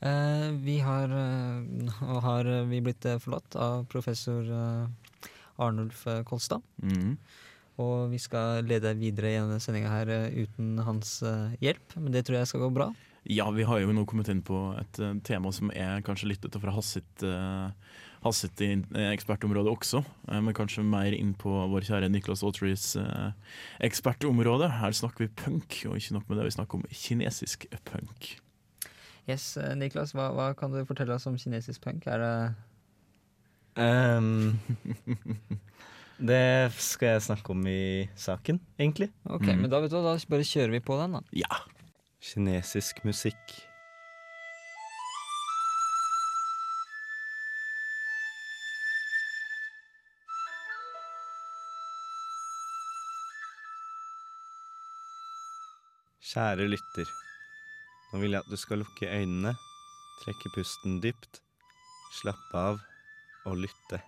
[0.02, 1.08] Uh, vi har,
[2.02, 4.44] uh, har vi blitt forlatt av professor
[5.56, 6.60] Arnulf Kolstad.
[6.82, 7.16] Mm.
[7.80, 11.22] Og vi skal lede videre i denne sendinga her uten hans
[11.62, 12.90] hjelp, men det tror jeg skal gå bra.
[13.30, 16.42] Ja, vi har jo nå kommet inn på et uh, tema som er kanskje litt
[16.42, 17.70] utenfor hans sitt, uh,
[18.24, 18.62] hans sitt
[18.98, 22.96] ekspertområde også, uh, men kanskje mer inn på vår kjære Niklas Autrys
[23.82, 24.72] ekspertområde.
[24.80, 28.32] Her snakker vi punk, og ikke nok med det, vi snakker om kinesisk punk.
[29.30, 32.08] Yes, Niklas, hva, hva kan du fortelle oss om kinesisk punk?
[32.10, 32.32] Er det
[33.78, 34.58] um,
[36.22, 39.08] Det skal jeg snakke om i saken, egentlig.
[39.26, 39.62] Ok, mm.
[39.62, 41.22] men da vet du, da bare kjører vi på den, da.
[41.34, 41.62] Ja.
[42.22, 43.50] Kinesisk musikk.
[56.32, 57.10] Kjære lytter.
[58.12, 59.56] Nå vil jeg at du skal lukke øynene,
[60.22, 61.42] trekke pusten dypt,
[62.22, 62.80] slappe av
[63.50, 63.98] og lytte.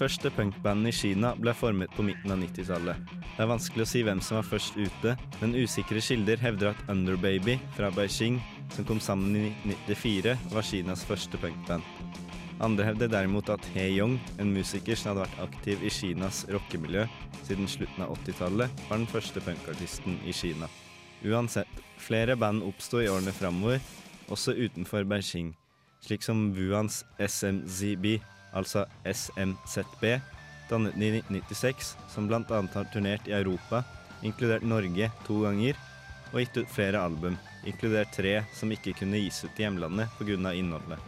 [0.00, 3.10] Første punkbandene i Kina ble formet på midten av 90-tallet.
[3.34, 6.80] Det er vanskelig å si hvem som var først ute, men usikre kilder hevder at
[6.92, 8.38] Underbaby fra Beijing,
[8.72, 11.84] som kom sammen i 1994, var Kinas første punkband.
[12.64, 17.06] Andre hevder derimot at He Yong, en musiker som hadde vært aktiv i Kinas rockemiljø
[17.44, 20.68] siden slutten av 80-tallet, var den første punkartisten i Kina.
[21.28, 23.80] Uansett, flere band oppsto i årene framover,
[24.32, 25.52] også utenfor Beijing,
[26.04, 28.20] slik som Wuans SMZB
[28.56, 30.04] altså SMZB,
[30.70, 32.42] dannet i 1996, som bl.a.
[32.74, 33.82] har turnert i Europa,
[34.22, 35.78] inkludert Norge to ganger,
[36.30, 40.54] og gitt ut flere album, inkludert tre som ikke kunne gis ut i hjemlandet pga.
[40.54, 40.98] innholdet.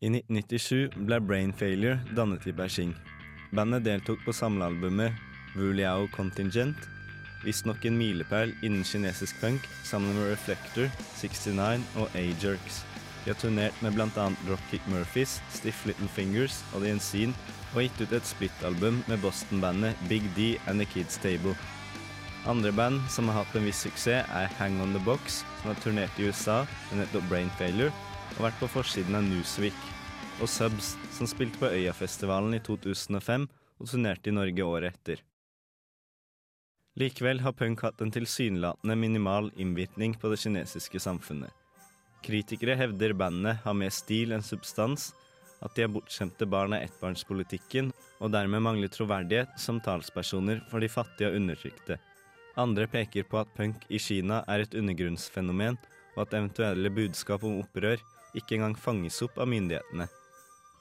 [0.00, 2.94] I 1997 ble Brain Failure dannet i Beijing.
[3.52, 5.12] Bandet deltok på samlealbumet
[5.58, 6.88] Wuliao Contingent
[7.44, 12.82] visstnok en milepæl innen kinesisk punk, sammen med Reflector, 69 og A-Jerks.
[13.24, 14.26] De har turnert med bl.a.
[14.46, 17.34] Dropkick Murphys, Stiff Little Fingers og The Unseen,
[17.74, 21.54] og gitt ut et splittalbum med Boston-bandet Big D and The Kids Table.
[22.48, 25.80] Andre band som har hatt en viss suksess, er Hang On The Box, som har
[25.84, 27.92] turnert i USA med nettopp Brain Failure,
[28.38, 29.76] og vært på forsiden av Newsweek,
[30.40, 33.44] og Subs, som spilte på Øyafestivalen i 2005
[33.80, 35.20] og turnerte i Norge året etter.
[36.98, 41.52] Likevel har punk hatt en tilsynelatende minimal innvirkning på det kinesiske samfunnet.
[42.22, 45.12] Kritikere hevder bandet har mer stil enn substans,
[45.62, 50.90] at de er bortskjemte barn av ettbarnspolitikken, og dermed mangler troverdighet som talspersoner for de
[50.90, 52.00] fattige og undertrykte.
[52.60, 55.78] Andre peker på at punk i Kina er et undergrunnsfenomen,
[56.16, 58.02] og at eventuelle budskap om opprør
[58.36, 60.08] ikke engang fanges opp av myndighetene,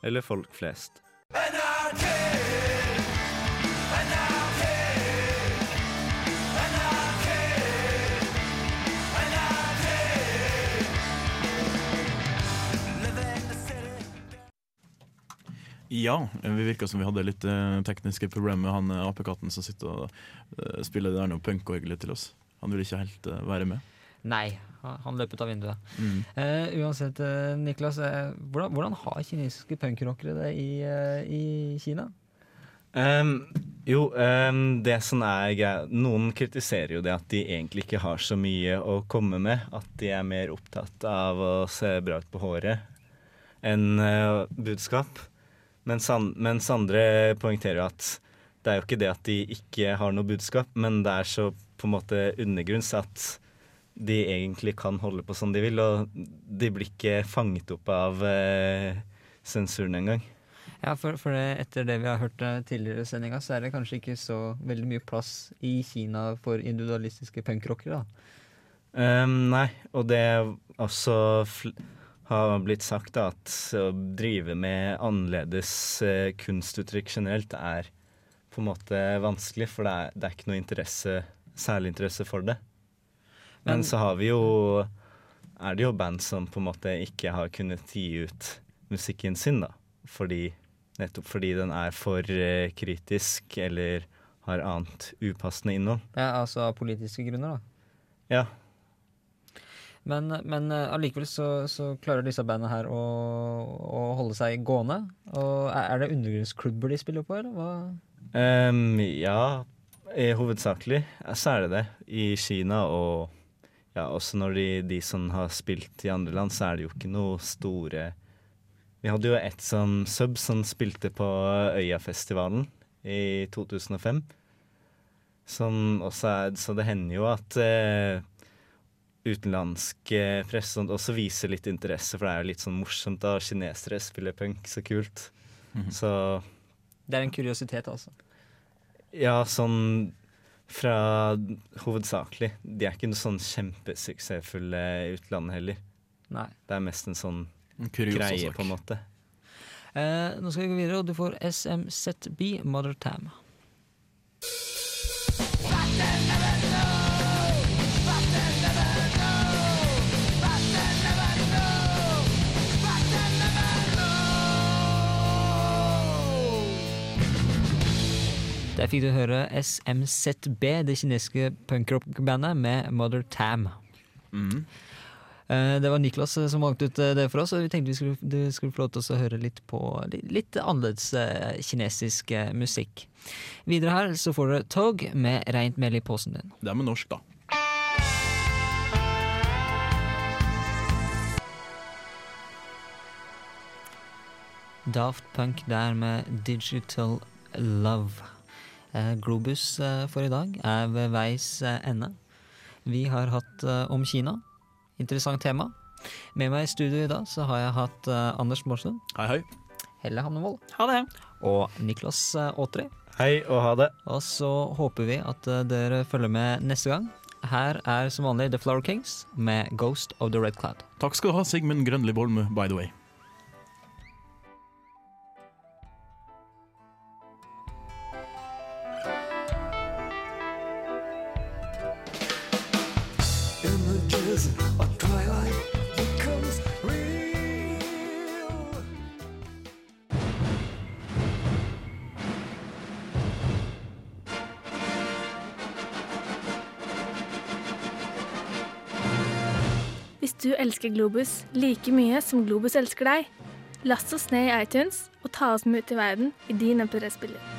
[0.04, 1.04] eller folk flest.
[15.90, 19.66] Ja, vi virka som vi hadde litt eh, tekniske problemer med han eh, apekatten som
[19.66, 20.04] sitter og
[20.60, 22.28] eh, spiller det der noe punkorgel til oss.
[22.62, 23.96] Han vil ikke helt være med.
[24.30, 25.92] Nei, han løp ut av vinduet.
[25.98, 26.20] Mm.
[26.38, 27.22] Eh, uansett,
[27.58, 30.70] Niklas, hvordan, hvordan har kinesiske punkrockere det i,
[31.40, 31.44] i
[31.82, 32.10] Kina?
[32.94, 33.48] Um,
[33.86, 38.22] jo, um, det som er greia Noen kritiserer jo det at de egentlig ikke har
[38.22, 39.66] så mye å komme med.
[39.74, 42.86] At de er mer opptatt av å se bra ut på håret
[43.66, 45.22] enn uh, budskap.
[45.90, 48.16] Mens, an, mens andre poengterer at
[48.64, 51.50] det er jo ikke det at de ikke har noe budskap, men det er så
[51.80, 53.28] på en måte undergrunns at
[54.00, 58.22] de egentlig kan holde på som de vil, og de blir ikke fanget opp av
[58.28, 59.00] eh,
[59.44, 60.24] sensuren engang.
[60.80, 63.66] Ja, for, for det, etter det vi har hørt eh, tidligere i sendinga, så er
[63.66, 68.28] det kanskje ikke så veldig mye plass i Kina for individualistiske punkrockere, da.
[68.90, 70.24] Um, nei, og det
[70.82, 71.16] også
[71.46, 71.74] fl
[72.30, 75.72] har blitt sagt at å drive med annerledes
[76.06, 77.90] eh, kunstuttrykk generelt er
[78.54, 81.16] på en måte vanskelig, for det er, det er ikke noe interesse,
[81.60, 82.58] særlig interesse for det.
[83.66, 84.42] Men, Men- så har vi jo
[85.60, 88.54] er det jo band som på en måte ikke har kunnet gi ut
[88.94, 89.74] musikken sin, da.
[90.08, 90.54] Fordi,
[91.02, 94.06] nettopp fordi den er for eh, kritisk eller
[94.48, 96.00] har annet upassende innhold.
[96.16, 97.60] Ja, altså av politiske grunner, da.
[98.34, 98.46] Ja.
[100.10, 103.02] Men, men eh, allikevel så, så klarer disse bandene her å,
[103.70, 105.04] å holde seg gående.
[105.38, 107.74] Og er det undergrunnsklubber de spiller på, eller hva?
[108.34, 109.66] Um, ja,
[110.38, 111.04] hovedsakelig
[111.38, 111.84] så er det det.
[112.08, 113.30] I Kina og
[113.98, 116.94] ja, også når de, de som har spilt i andre land, så er det jo
[116.94, 118.12] ikke noe store
[119.02, 121.28] Vi hadde jo et som sub som spilte på
[121.80, 122.68] Øyafestivalen
[123.04, 124.22] i 2005.
[125.50, 128.22] Som også er Så det hender jo at eh,
[129.28, 133.20] utenlandsk press presse og også viser litt interesse, for det er jo litt sånn morsomt
[133.24, 135.30] da kinesere spiller punk, så kult.
[135.74, 135.92] Mhm.
[135.92, 136.42] Så
[137.10, 138.10] Det er en kuriositet, altså.
[139.14, 140.12] ja, sånn
[140.70, 141.36] fra
[141.84, 142.52] hovedsakelig.
[142.64, 145.78] De er ikke noe sånn kjempesuksessfulle i utlandet heller.
[146.30, 146.48] Nei.
[146.68, 147.48] Det er mest en sånn
[147.80, 148.56] En greie, sak.
[148.56, 149.00] på en måte.
[149.96, 153.32] Eh, nå skal vi gå videre, og du får SMZB Mother Tam.
[168.80, 173.68] Der fikk du høre SMZB, det kinesiske punkrock-bandet, med Mother Tam.
[174.32, 174.66] Mhm.
[175.50, 177.90] Eh, Det var Niklas eh, som valgte ut eh, det for oss, og vi tenkte
[177.90, 179.80] vi skulle, du skulle få lov til å høre litt på
[180.32, 181.12] litt annerledes
[181.66, 183.08] kinesisk musikk.
[183.66, 186.54] Videre her så får dere Tog med Reint mel i posen din.
[186.62, 187.20] Det er med norsk, da.
[194.94, 197.20] Daft Punk der med Digital
[197.58, 198.39] Love.
[198.94, 202.14] Eh, Globus eh, for i dag er ved veis eh, ende.
[202.90, 204.40] Vi har hatt om Kina.
[204.98, 205.68] Interessant tema.
[206.34, 208.08] Med meg i studio i dag så har jeg hatt
[208.40, 208.98] Anders Morsund.
[209.20, 209.84] Hei, hei.
[210.02, 210.58] Helle Hamnevold.
[210.80, 211.04] Ha det.
[211.46, 212.88] Og Niklas Aatri.
[213.20, 213.90] Hei og ha det.
[214.08, 217.12] Og så håper vi at dere følger med neste gang.
[217.52, 220.82] Her er som vanlig The Flower Kings med Ghost of the Red Cloud.
[221.04, 222.90] Takk skal du ha, Sigmund Grønli Bolme, by the way.
[250.40, 253.32] Du elsker Globus like mye som Globus elsker deg,
[253.84, 257.59] last oss ned i iTunes og ta oss med ut i verden i din MP3-spiller.